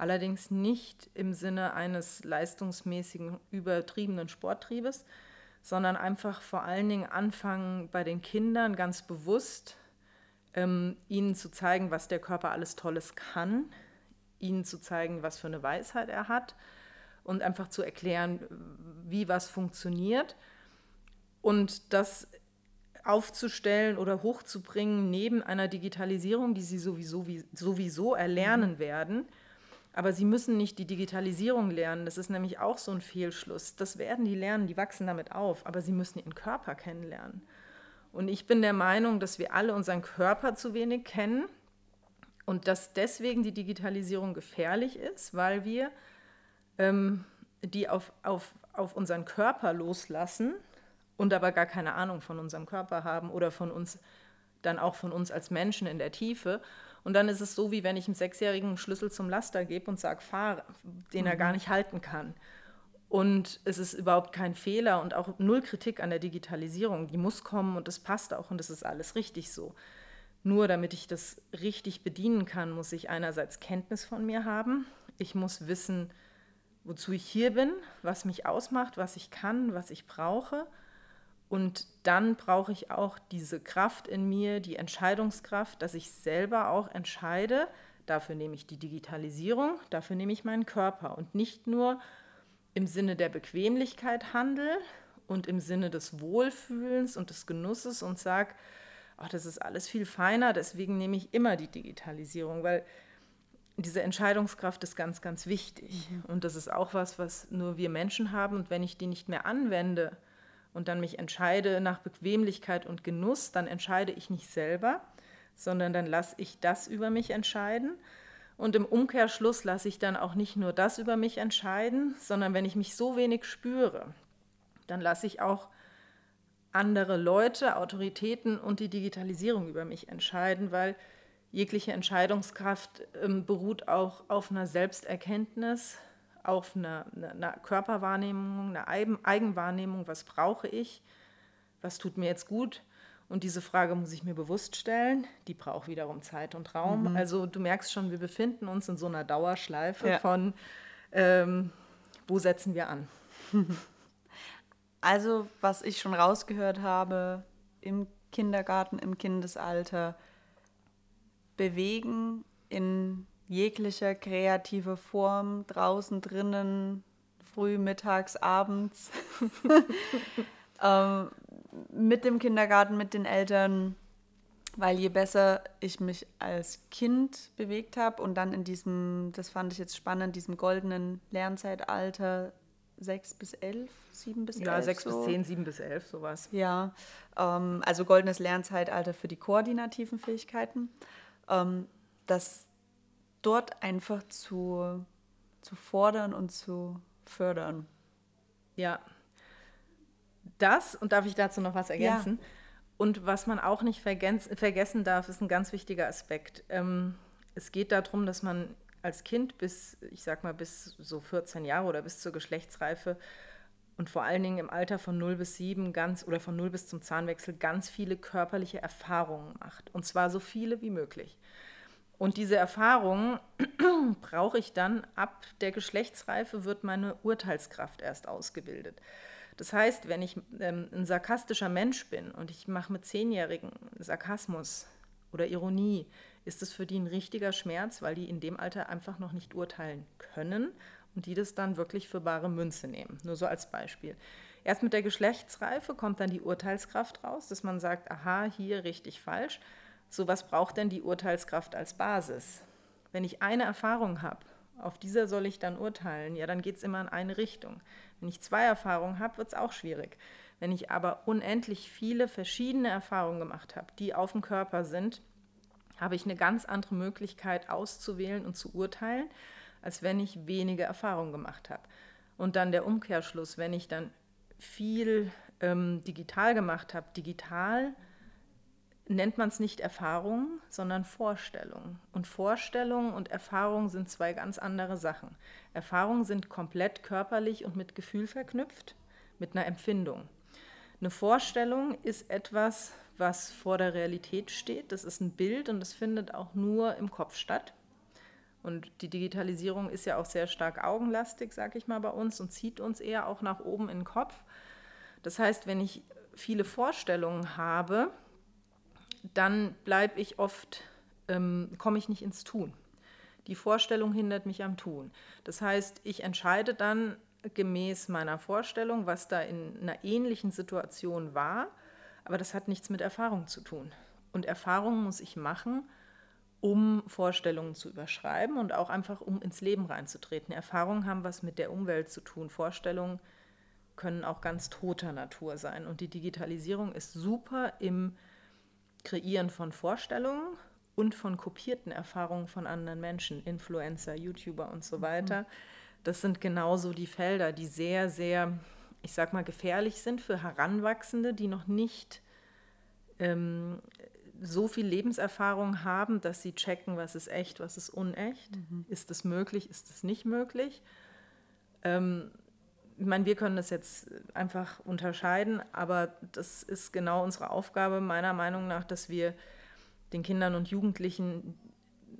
allerdings 0.00 0.50
nicht 0.50 1.10
im 1.14 1.34
Sinne 1.34 1.74
eines 1.74 2.24
leistungsmäßigen, 2.24 3.38
übertriebenen 3.50 4.28
Sporttriebes, 4.28 5.04
sondern 5.62 5.96
einfach 5.96 6.40
vor 6.40 6.62
allen 6.62 6.88
Dingen 6.88 7.06
anfangen 7.06 7.90
bei 7.90 8.02
den 8.02 8.22
Kindern 8.22 8.76
ganz 8.76 9.06
bewusst, 9.06 9.76
ähm, 10.54 10.96
ihnen 11.08 11.34
zu 11.34 11.50
zeigen, 11.50 11.90
was 11.90 12.08
der 12.08 12.18
Körper 12.18 12.50
alles 12.50 12.76
Tolles 12.76 13.14
kann, 13.14 13.66
ihnen 14.38 14.64
zu 14.64 14.78
zeigen, 14.80 15.22
was 15.22 15.38
für 15.38 15.48
eine 15.48 15.62
Weisheit 15.62 16.08
er 16.08 16.28
hat 16.28 16.56
und 17.22 17.42
einfach 17.42 17.68
zu 17.68 17.82
erklären, 17.82 18.40
wie 19.06 19.28
was 19.28 19.48
funktioniert 19.48 20.34
und 21.42 21.92
das 21.92 22.26
aufzustellen 23.04 23.98
oder 23.98 24.22
hochzubringen 24.22 25.10
neben 25.10 25.42
einer 25.42 25.68
Digitalisierung, 25.68 26.54
die 26.54 26.62
sie 26.62 26.78
sowieso, 26.78 27.26
sowieso 27.52 28.14
erlernen 28.14 28.72
mhm. 28.72 28.78
werden 28.78 29.28
aber 29.92 30.12
sie 30.12 30.24
müssen 30.24 30.56
nicht 30.56 30.78
die 30.78 30.86
Digitalisierung 30.86 31.70
lernen. 31.70 32.04
Das 32.04 32.18
ist 32.18 32.30
nämlich 32.30 32.58
auch 32.58 32.78
so 32.78 32.92
ein 32.92 33.00
Fehlschluss. 33.00 33.74
Das 33.76 33.98
werden 33.98 34.24
die 34.24 34.36
lernen, 34.36 34.66
die 34.66 34.76
wachsen 34.76 35.06
damit 35.06 35.32
auf, 35.32 35.66
aber 35.66 35.80
sie 35.80 35.92
müssen 35.92 36.20
ihren 36.20 36.34
Körper 36.34 36.74
kennenlernen. 36.74 37.42
Und 38.12 38.28
ich 38.28 38.46
bin 38.46 38.62
der 38.62 38.72
Meinung, 38.72 39.20
dass 39.20 39.38
wir 39.38 39.52
alle 39.52 39.74
unseren 39.74 40.02
Körper 40.02 40.54
zu 40.54 40.74
wenig 40.74 41.04
kennen 41.04 41.46
und 42.44 42.66
dass 42.66 42.92
deswegen 42.92 43.42
die 43.42 43.52
Digitalisierung 43.52 44.34
gefährlich 44.34 44.98
ist, 44.98 45.34
weil 45.34 45.64
wir 45.64 45.90
ähm, 46.78 47.24
die 47.62 47.88
auf, 47.88 48.12
auf, 48.22 48.54
auf 48.72 48.96
unseren 48.96 49.24
Körper 49.24 49.72
loslassen 49.72 50.54
und 51.16 51.32
aber 51.32 51.52
gar 51.52 51.66
keine 51.66 51.94
Ahnung 51.94 52.20
von 52.20 52.38
unserem 52.38 52.66
Körper 52.66 53.04
haben 53.04 53.30
oder 53.30 53.50
von 53.50 53.70
uns, 53.70 53.98
dann 54.62 54.78
auch 54.78 54.94
von 54.94 55.12
uns 55.12 55.30
als 55.30 55.50
Menschen 55.50 55.86
in 55.86 55.98
der 55.98 56.10
Tiefe. 56.10 56.60
Und 57.04 57.14
dann 57.14 57.28
ist 57.28 57.40
es 57.40 57.54
so, 57.54 57.70
wie 57.70 57.82
wenn 57.82 57.96
ich 57.96 58.06
einem 58.06 58.14
Sechsjährigen 58.14 58.68
einen 58.68 58.76
Schlüssel 58.76 59.10
zum 59.10 59.28
Laster 59.28 59.64
gebe 59.64 59.90
und 59.90 59.98
sage, 59.98 60.20
fahr, 60.20 60.64
den 61.12 61.26
er 61.26 61.36
gar 61.36 61.48
mhm. 61.48 61.54
nicht 61.54 61.68
halten 61.68 62.00
kann. 62.00 62.34
Und 63.08 63.60
es 63.64 63.78
ist 63.78 63.94
überhaupt 63.94 64.32
kein 64.32 64.54
Fehler 64.54 65.02
und 65.02 65.14
auch 65.14 65.38
null 65.38 65.62
Kritik 65.62 66.00
an 66.00 66.10
der 66.10 66.20
Digitalisierung. 66.20 67.08
Die 67.08 67.16
muss 67.16 67.42
kommen 67.42 67.76
und 67.76 67.88
das 67.88 67.98
passt 67.98 68.32
auch 68.32 68.50
und 68.50 68.58
das 68.58 68.70
ist 68.70 68.86
alles 68.86 69.16
richtig 69.16 69.52
so. 69.52 69.74
Nur 70.44 70.68
damit 70.68 70.94
ich 70.94 71.08
das 71.08 71.42
richtig 71.60 72.02
bedienen 72.02 72.44
kann, 72.44 72.70
muss 72.70 72.92
ich 72.92 73.10
einerseits 73.10 73.58
Kenntnis 73.58 74.04
von 74.04 74.24
mir 74.24 74.44
haben. 74.44 74.86
Ich 75.18 75.34
muss 75.34 75.66
wissen, 75.66 76.12
wozu 76.84 77.12
ich 77.12 77.24
hier 77.24 77.52
bin, 77.52 77.72
was 78.02 78.24
mich 78.24 78.46
ausmacht, 78.46 78.96
was 78.96 79.16
ich 79.16 79.30
kann, 79.30 79.74
was 79.74 79.90
ich 79.90 80.06
brauche. 80.06 80.66
Und 81.50 81.88
dann 82.04 82.36
brauche 82.36 82.70
ich 82.70 82.92
auch 82.92 83.18
diese 83.32 83.58
Kraft 83.58 84.06
in 84.06 84.28
mir, 84.28 84.60
die 84.60 84.76
Entscheidungskraft, 84.76 85.82
dass 85.82 85.94
ich 85.94 86.12
selber 86.12 86.70
auch 86.70 86.86
entscheide. 86.94 87.66
Dafür 88.06 88.36
nehme 88.36 88.54
ich 88.54 88.68
die 88.68 88.78
Digitalisierung, 88.78 89.74
dafür 89.90 90.14
nehme 90.14 90.32
ich 90.32 90.44
meinen 90.44 90.64
Körper 90.64 91.18
und 91.18 91.34
nicht 91.34 91.66
nur 91.66 92.00
im 92.72 92.86
Sinne 92.86 93.16
der 93.16 93.28
Bequemlichkeit 93.28 94.32
handle 94.32 94.78
und 95.26 95.48
im 95.48 95.58
Sinne 95.58 95.90
des 95.90 96.20
Wohlfühlens 96.20 97.16
und 97.16 97.30
des 97.30 97.48
Genusses 97.48 98.04
und 98.04 98.20
sage, 98.20 98.54
ach, 99.16 99.28
das 99.28 99.44
ist 99.44 99.60
alles 99.60 99.88
viel 99.88 100.06
feiner, 100.06 100.52
deswegen 100.52 100.98
nehme 100.98 101.16
ich 101.16 101.34
immer 101.34 101.56
die 101.56 101.68
Digitalisierung, 101.68 102.62
weil 102.62 102.86
diese 103.76 104.02
Entscheidungskraft 104.02 104.84
ist 104.84 104.94
ganz, 104.94 105.20
ganz 105.20 105.46
wichtig. 105.46 106.08
Mhm. 106.10 106.24
Und 106.26 106.44
das 106.44 106.54
ist 106.54 106.72
auch 106.72 106.94
was, 106.94 107.18
was 107.18 107.50
nur 107.50 107.76
wir 107.76 107.90
Menschen 107.90 108.30
haben. 108.30 108.56
Und 108.56 108.70
wenn 108.70 108.82
ich 108.82 108.98
die 108.98 109.06
nicht 109.06 109.28
mehr 109.28 109.46
anwende 109.46 110.16
und 110.72 110.88
dann 110.88 111.00
mich 111.00 111.18
entscheide 111.18 111.80
nach 111.80 111.98
Bequemlichkeit 111.98 112.86
und 112.86 113.04
Genuss, 113.04 113.52
dann 113.52 113.66
entscheide 113.66 114.12
ich 114.12 114.30
nicht 114.30 114.50
selber, 114.50 115.00
sondern 115.54 115.92
dann 115.92 116.06
lasse 116.06 116.34
ich 116.38 116.60
das 116.60 116.88
über 116.88 117.10
mich 117.10 117.30
entscheiden. 117.30 117.98
Und 118.56 118.76
im 118.76 118.84
Umkehrschluss 118.84 119.64
lasse 119.64 119.88
ich 119.88 119.98
dann 119.98 120.16
auch 120.16 120.34
nicht 120.34 120.56
nur 120.56 120.72
das 120.72 120.98
über 120.98 121.16
mich 121.16 121.38
entscheiden, 121.38 122.14
sondern 122.18 122.52
wenn 122.54 122.64
ich 122.64 122.76
mich 122.76 122.94
so 122.94 123.16
wenig 123.16 123.44
spüre, 123.44 124.14
dann 124.86 125.00
lasse 125.00 125.26
ich 125.26 125.40
auch 125.40 125.68
andere 126.72 127.16
Leute, 127.16 127.76
Autoritäten 127.76 128.58
und 128.58 128.80
die 128.80 128.88
Digitalisierung 128.88 129.68
über 129.68 129.84
mich 129.84 130.08
entscheiden, 130.08 130.70
weil 130.70 130.94
jegliche 131.52 131.92
Entscheidungskraft 131.92 133.02
ähm, 133.22 133.44
beruht 133.44 133.88
auch 133.88 134.24
auf 134.28 134.50
einer 134.50 134.66
Selbsterkenntnis, 134.66 135.98
auf 136.44 136.76
einer, 136.76 137.06
einer 137.14 137.52
Körperwahrnehmung, 137.52 138.76
einer 138.76 138.88
Eigenwahrnehmung, 138.88 140.06
was 140.06 140.24
brauche 140.24 140.68
ich, 140.68 141.02
was 141.82 141.98
tut 141.98 142.16
mir 142.16 142.26
jetzt 142.26 142.46
gut. 142.46 142.82
Und 143.28 143.44
diese 143.44 143.60
Frage 143.60 143.94
muss 143.94 144.12
ich 144.12 144.24
mir 144.24 144.34
bewusst 144.34 144.74
stellen. 144.74 145.24
Die 145.46 145.54
braucht 145.54 145.86
wiederum 145.86 146.20
Zeit 146.20 146.56
und 146.56 146.74
Raum. 146.74 147.10
Mhm. 147.10 147.16
Also 147.16 147.46
du 147.46 147.60
merkst 147.60 147.92
schon, 147.92 148.10
wir 148.10 148.18
befinden 148.18 148.66
uns 148.66 148.88
in 148.88 148.96
so 148.96 149.06
einer 149.06 149.22
Dauerschleife 149.22 150.08
ja. 150.08 150.18
von, 150.18 150.52
ähm, 151.12 151.70
wo 152.26 152.38
setzen 152.38 152.74
wir 152.74 152.88
an. 152.88 153.08
Also 155.02 155.48
was 155.62 155.80
ich 155.80 155.98
schon 155.98 156.12
rausgehört 156.12 156.80
habe, 156.80 157.42
im 157.80 158.06
Kindergarten, 158.32 158.98
im 158.98 159.16
Kindesalter, 159.16 160.14
bewegen 161.56 162.44
in 162.68 163.26
jeglicher 163.50 164.14
kreativer 164.14 164.96
Form, 164.96 165.66
draußen, 165.66 166.20
drinnen, 166.20 167.02
früh, 167.52 167.78
mittags, 167.78 168.36
abends, 168.36 169.10
ähm, 170.82 171.30
mit 171.90 172.24
dem 172.24 172.38
Kindergarten, 172.38 172.96
mit 172.96 173.12
den 173.12 173.24
Eltern, 173.24 173.96
weil 174.76 175.00
je 175.00 175.08
besser 175.08 175.64
ich 175.80 175.98
mich 175.98 176.28
als 176.38 176.78
Kind 176.92 177.50
bewegt 177.56 177.96
habe 177.96 178.22
und 178.22 178.36
dann 178.36 178.52
in 178.52 178.62
diesem, 178.62 179.32
das 179.34 179.50
fand 179.50 179.72
ich 179.72 179.80
jetzt 179.80 179.96
spannend, 179.96 180.36
diesem 180.36 180.56
goldenen 180.56 181.20
Lernzeitalter, 181.32 182.52
sechs 182.98 183.34
bis 183.34 183.54
elf, 183.54 183.90
sieben 184.12 184.46
bis 184.46 184.58
elf. 184.58 184.66
Ja, 184.66 184.80
sechs 184.80 185.02
so. 185.02 185.10
bis 185.10 185.24
zehn, 185.24 185.42
sieben 185.42 185.64
bis 185.64 185.80
elf, 185.80 186.06
sowas. 186.06 186.48
Ja, 186.52 186.94
ähm, 187.36 187.82
also 187.84 188.04
goldenes 188.04 188.38
Lernzeitalter 188.38 189.12
für 189.12 189.26
die 189.26 189.36
koordinativen 189.36 190.20
Fähigkeiten 190.20 190.88
ähm, 191.48 191.88
das 192.26 192.66
dort 193.42 193.82
einfach 193.82 194.22
zu, 194.28 195.04
zu 195.62 195.76
fordern 195.76 196.34
und 196.34 196.50
zu 196.50 197.00
fördern. 197.24 197.86
Ja. 198.76 199.00
Das, 200.58 200.94
und 200.94 201.12
darf 201.12 201.26
ich 201.26 201.34
dazu 201.34 201.60
noch 201.60 201.74
was 201.74 201.90
ergänzen? 201.90 202.38
Ja. 202.40 202.46
Und 202.98 203.24
was 203.24 203.46
man 203.46 203.58
auch 203.58 203.82
nicht 203.82 204.02
vergessen 204.02 205.04
darf, 205.04 205.28
ist 205.28 205.40
ein 205.40 205.48
ganz 205.48 205.72
wichtiger 205.72 206.06
Aspekt. 206.06 206.64
Ähm, 206.68 207.14
es 207.54 207.72
geht 207.72 207.92
darum, 207.92 208.26
dass 208.26 208.42
man 208.42 208.74
als 209.02 209.24
Kind 209.24 209.56
bis, 209.56 209.96
ich 210.10 210.22
sag 210.22 210.44
mal, 210.44 210.52
bis 210.52 210.96
so 210.98 211.20
14 211.20 211.64
Jahre 211.64 211.86
oder 211.86 212.02
bis 212.02 212.20
zur 212.20 212.32
Geschlechtsreife 212.32 213.16
und 213.96 214.10
vor 214.10 214.22
allen 214.22 214.42
Dingen 214.42 214.58
im 214.58 214.70
Alter 214.70 214.98
von 214.98 215.18
0 215.18 215.36
bis 215.36 215.56
7 215.56 215.92
ganz 215.92 216.26
oder 216.26 216.40
von 216.40 216.56
0 216.56 216.70
bis 216.70 216.88
zum 216.88 217.02
Zahnwechsel 217.02 217.54
ganz 217.54 217.88
viele 217.88 218.16
körperliche 218.16 218.80
Erfahrungen 218.80 219.54
macht. 219.60 219.94
Und 219.94 220.04
zwar 220.04 220.30
so 220.30 220.40
viele 220.40 220.80
wie 220.80 220.90
möglich. 220.90 221.38
Und 222.20 222.36
diese 222.36 222.56
Erfahrungen 222.56 223.40
brauche 224.20 224.58
ich 224.58 224.74
dann 224.74 225.06
ab 225.14 225.46
der 225.62 225.72
Geschlechtsreife, 225.72 226.64
wird 226.64 226.84
meine 226.84 227.14
Urteilskraft 227.22 228.02
erst 228.02 228.28
ausgebildet. 228.28 229.00
Das 229.56 229.72
heißt, 229.72 230.06
wenn 230.06 230.20
ich 230.20 230.36
ähm, 230.58 230.90
ein 230.92 231.06
sarkastischer 231.06 231.70
Mensch 231.70 232.10
bin 232.10 232.30
und 232.30 232.50
ich 232.50 232.68
mache 232.68 232.92
mit 232.92 233.06
Zehnjährigen 233.06 233.72
Sarkasmus 233.98 234.86
oder 235.32 235.46
Ironie, 235.46 236.06
ist 236.44 236.60
es 236.60 236.74
für 236.74 236.84
die 236.84 236.98
ein 236.98 237.06
richtiger 237.06 237.52
Schmerz, 237.52 238.02
weil 238.02 238.14
die 238.14 238.28
in 238.28 238.38
dem 238.38 238.60
Alter 238.60 238.90
einfach 238.90 239.18
noch 239.18 239.32
nicht 239.32 239.54
urteilen 239.54 240.04
können 240.18 240.72
und 241.16 241.24
die 241.24 241.32
das 241.32 241.54
dann 241.54 241.78
wirklich 241.78 242.10
für 242.10 242.20
bare 242.20 242.50
Münze 242.50 242.86
nehmen. 242.86 243.16
Nur 243.24 243.36
so 243.36 243.46
als 243.46 243.70
Beispiel. 243.70 244.14
Erst 244.62 244.82
mit 244.82 244.92
der 244.92 245.02
Geschlechtsreife 245.02 245.94
kommt 245.94 246.20
dann 246.20 246.28
die 246.28 246.42
Urteilskraft 246.42 247.24
raus, 247.24 247.48
dass 247.48 247.62
man 247.62 247.80
sagt, 247.80 248.10
aha, 248.10 248.44
hier 248.44 248.84
richtig 248.84 249.22
falsch. 249.22 249.58
So 250.10 250.26
was 250.26 250.46
braucht 250.46 250.76
denn 250.76 250.90
die 250.90 251.02
Urteilskraft 251.02 251.74
als 251.74 251.94
Basis? 251.94 252.62
Wenn 253.12 253.24
ich 253.24 253.42
eine 253.42 253.62
Erfahrung 253.62 254.22
habe, 254.22 254.44
auf 254.78 254.98
dieser 254.98 255.28
soll 255.28 255.46
ich 255.46 255.58
dann 255.58 255.78
urteilen, 255.78 256.36
ja, 256.36 256.46
dann 256.46 256.62
geht 256.62 256.76
es 256.76 256.82
immer 256.82 257.00
in 257.00 257.08
eine 257.08 257.36
Richtung. 257.36 257.80
Wenn 258.18 258.28
ich 258.28 258.40
zwei 258.40 258.64
Erfahrungen 258.64 259.18
habe, 259.20 259.38
wird 259.38 259.48
es 259.48 259.54
auch 259.54 259.72
schwierig. 259.72 260.16
Wenn 260.58 260.72
ich 260.72 260.90
aber 260.90 261.22
unendlich 261.26 261.90
viele 261.90 262.28
verschiedene 262.28 262.88
Erfahrungen 262.88 263.38
gemacht 263.38 263.76
habe, 263.76 263.86
die 263.98 264.14
auf 264.14 264.32
dem 264.32 264.42
Körper 264.42 264.84
sind, 264.84 265.22
habe 265.98 266.16
ich 266.16 266.24
eine 266.24 266.34
ganz 266.34 266.64
andere 266.64 266.94
Möglichkeit 266.94 267.70
auszuwählen 267.70 268.44
und 268.44 268.56
zu 268.56 268.74
urteilen, 268.74 269.28
als 269.82 270.02
wenn 270.02 270.18
ich 270.18 270.46
wenige 270.46 270.82
Erfahrungen 270.82 271.32
gemacht 271.32 271.70
habe. 271.70 271.82
Und 272.36 272.56
dann 272.56 272.72
der 272.72 272.86
Umkehrschluss, 272.86 273.58
wenn 273.58 273.72
ich 273.72 273.86
dann 273.86 274.10
viel 274.58 275.30
ähm, 275.60 276.02
digital 276.04 276.54
gemacht 276.54 276.94
habe, 276.94 277.06
digital 277.16 277.94
nennt 279.14 279.38
man 279.38 279.48
es 279.48 279.58
nicht 279.58 279.80
Erfahrung, 279.80 280.60
sondern 280.68 281.04
Vorstellung. 281.04 281.98
Und 282.12 282.26
Vorstellung 282.26 283.12
und 283.12 283.30
Erfahrung 283.30 283.88
sind 283.88 284.08
zwei 284.08 284.32
ganz 284.32 284.58
andere 284.58 284.96
Sachen. 284.96 285.34
Erfahrungen 285.74 286.24
sind 286.24 286.48
komplett 286.48 287.02
körperlich 287.02 287.64
und 287.64 287.76
mit 287.76 287.94
Gefühl 287.94 288.26
verknüpft, 288.26 288.94
mit 289.38 289.56
einer 289.56 289.66
Empfindung. 289.66 290.28
Eine 291.00 291.10
Vorstellung 291.10 291.98
ist 292.02 292.30
etwas, 292.30 292.92
was 293.16 293.50
vor 293.50 293.78
der 293.78 293.94
Realität 293.94 294.50
steht. 294.50 294.92
Das 294.92 295.04
ist 295.04 295.20
ein 295.20 295.30
Bild 295.30 295.68
und 295.68 295.80
das 295.80 295.92
findet 295.92 296.34
auch 296.34 296.54
nur 296.54 296.96
im 296.96 297.10
Kopf 297.10 297.34
statt. 297.34 297.74
Und 298.62 298.90
die 299.00 299.08
Digitalisierung 299.08 299.88
ist 299.88 300.04
ja 300.04 300.18
auch 300.18 300.26
sehr 300.26 300.46
stark 300.46 300.84
augenlastig, 300.84 301.52
sag 301.52 301.74
ich 301.74 301.88
mal, 301.88 302.00
bei 302.00 302.10
uns 302.10 302.40
und 302.40 302.52
zieht 302.52 302.78
uns 302.80 303.00
eher 303.00 303.26
auch 303.26 303.42
nach 303.42 303.60
oben 303.60 303.88
in 303.88 304.00
den 304.00 304.04
Kopf. 304.04 304.34
Das 305.22 305.38
heißt, 305.38 305.66
wenn 305.66 305.80
ich 305.80 306.02
viele 306.34 306.64
Vorstellungen 306.64 307.56
habe, 307.56 308.12
dann 309.22 309.74
bleibe 309.84 310.20
ich 310.20 310.38
oft, 310.38 310.82
ähm, 311.28 311.70
komme 311.78 311.98
ich 311.98 312.08
nicht 312.08 312.22
ins 312.22 312.44
Tun. 312.44 312.72
Die 313.46 313.54
Vorstellung 313.54 314.12
hindert 314.12 314.46
mich 314.46 314.62
am 314.62 314.76
Tun. 314.76 315.10
Das 315.44 315.60
heißt, 315.60 316.00
ich 316.04 316.22
entscheide 316.22 316.74
dann 316.74 317.16
gemäß 317.54 318.08
meiner 318.08 318.38
Vorstellung, 318.38 319.06
was 319.06 319.28
da 319.28 319.40
in 319.40 319.78
einer 319.80 320.04
ähnlichen 320.04 320.50
Situation 320.50 321.34
war, 321.34 321.68
aber 322.24 322.38
das 322.38 322.54
hat 322.54 322.68
nichts 322.68 322.90
mit 322.90 323.00
Erfahrung 323.00 323.46
zu 323.46 323.62
tun. 323.62 323.92
Und 324.32 324.46
Erfahrung 324.46 325.02
muss 325.02 325.20
ich 325.20 325.36
machen, 325.36 325.88
um 326.60 327.02
Vorstellungen 327.06 327.74
zu 327.74 327.88
überschreiben 327.88 328.58
und 328.58 328.74
auch 328.74 328.90
einfach, 328.90 329.20
um 329.20 329.40
ins 329.40 329.62
Leben 329.62 329.86
reinzutreten. 329.86 330.54
Erfahrungen 330.54 331.06
haben 331.06 331.24
was 331.24 331.42
mit 331.42 331.58
der 331.58 331.72
Umwelt 331.72 332.10
zu 332.10 332.20
tun. 332.20 332.50
Vorstellungen 332.50 333.18
können 333.96 334.24
auch 334.24 334.40
ganz 334.42 334.68
toter 334.68 335.12
Natur 335.12 335.56
sein. 335.56 335.86
Und 335.86 336.00
die 336.00 336.08
Digitalisierung 336.08 336.92
ist 336.92 337.14
super 337.14 337.72
im 337.80 338.16
Kreieren 339.04 339.50
von 339.50 339.72
Vorstellungen 339.72 340.56
und 340.94 341.14
von 341.14 341.36
kopierten 341.36 341.92
Erfahrungen 341.92 342.46
von 342.46 342.66
anderen 342.66 343.00
Menschen, 343.00 343.42
Influencer, 343.44 344.14
YouTuber 344.14 344.70
und 344.70 344.84
so 344.84 344.98
mhm. 344.98 345.02
weiter. 345.02 345.46
Das 346.04 346.20
sind 346.20 346.40
genauso 346.40 346.92
die 346.92 347.06
Felder, 347.06 347.52
die 347.52 347.66
sehr, 347.66 348.08
sehr, 348.08 348.58
ich 349.02 349.12
sag 349.12 349.32
mal, 349.32 349.44
gefährlich 349.44 350.02
sind 350.02 350.20
für 350.20 350.42
Heranwachsende, 350.42 351.34
die 351.34 351.48
noch 351.48 351.66
nicht 351.66 352.22
ähm, 353.18 353.80
so 354.40 354.68
viel 354.68 354.86
Lebenserfahrung 354.86 355.84
haben, 355.84 356.20
dass 356.20 356.42
sie 356.42 356.54
checken, 356.54 356.96
was 356.96 357.14
ist 357.14 357.28
echt, 357.28 357.60
was 357.60 357.76
ist 357.76 357.90
unecht. 357.90 358.56
Mhm. 358.56 358.86
Ist 358.88 359.10
es 359.10 359.24
möglich, 359.24 359.68
ist 359.68 359.90
es 359.90 360.02
nicht 360.02 360.24
möglich? 360.24 360.82
Ähm, 361.82 362.30
ich 362.98 363.06
meine, 363.06 363.24
wir 363.24 363.34
können 363.34 363.56
das 363.56 363.70
jetzt 363.70 364.10
einfach 364.34 364.80
unterscheiden, 364.80 365.62
aber 365.72 366.14
das 366.32 366.62
ist 366.62 366.92
genau 366.92 367.22
unsere 367.24 367.50
Aufgabe, 367.50 368.00
meiner 368.00 368.32
Meinung 368.32 368.66
nach, 368.66 368.84
dass 368.84 369.08
wir 369.08 369.34
den 370.12 370.22
Kindern 370.22 370.54
und 370.54 370.68
Jugendlichen 370.68 371.58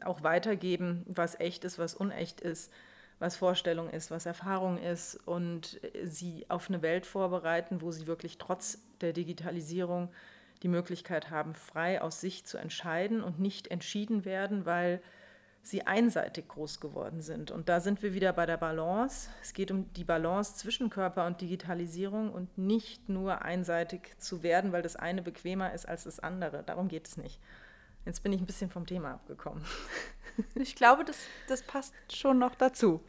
auch 0.05 0.23
weitergeben, 0.23 1.05
was 1.07 1.39
echt 1.39 1.65
ist, 1.65 1.79
was 1.79 1.95
unecht 1.95 2.41
ist, 2.41 2.73
was 3.19 3.37
Vorstellung 3.37 3.91
ist, 3.91 4.11
was 4.11 4.27
Erfahrung 4.27 4.79
ist 4.79 5.17
und 5.27 5.81
sie 6.05 6.47
auf 6.49 6.69
eine 6.69 6.83
Welt 6.83 7.05
vorbereiten, 7.07 7.83
wo 7.83 7.91
sie 7.91 8.07
wirklich 8.07 8.39
trotz 8.39 8.79
der 9.01 9.13
Digitalisierung 9.13 10.11
die 10.63 10.69
Möglichkeit 10.69 11.31
haben, 11.31 11.55
frei 11.55 12.01
aus 12.03 12.21
sich 12.21 12.45
zu 12.45 12.59
entscheiden 12.59 13.23
und 13.23 13.39
nicht 13.39 13.69
entschieden 13.69 14.25
werden, 14.25 14.67
weil 14.67 15.03
sie 15.63 15.87
einseitig 15.87 16.49
groß 16.49 16.81
geworden 16.81 17.21
sind. 17.21 17.51
Und 17.51 17.69
da 17.69 17.81
sind 17.81 18.03
wir 18.03 18.15
wieder 18.15 18.33
bei 18.33 18.47
der 18.47 18.57
Balance. 18.57 19.29
Es 19.43 19.53
geht 19.53 19.71
um 19.71 19.93
die 19.93 20.05
Balance 20.05 20.57
zwischen 20.57 20.91
Körper 20.91 21.27
und 21.27 21.41
Digitalisierung 21.41 22.33
und 22.33 22.57
nicht 22.57 23.09
nur 23.09 23.43
einseitig 23.43 24.19
zu 24.19 24.43
werden, 24.43 24.73
weil 24.73 24.83
das 24.83 24.97
eine 24.97 25.23
bequemer 25.23 25.73
ist 25.73 25.87
als 25.87 26.05
das 26.05 26.19
andere. 26.19 26.63
Darum 26.63 26.89
geht 26.89 27.07
es 27.07 27.17
nicht. 27.17 27.41
Jetzt 28.07 28.23
bin 28.23 28.33
ich 28.33 28.41
ein 28.41 28.47
bisschen 28.47 28.71
vom 28.71 28.87
Thema 28.87 29.13
abgekommen. 29.15 29.65
Ich 30.55 30.75
glaube, 30.75 31.05
das, 31.05 31.19
das 31.49 31.61
passt 31.61 31.93
schon 32.11 32.39
noch 32.39 32.55
dazu. 32.55 33.05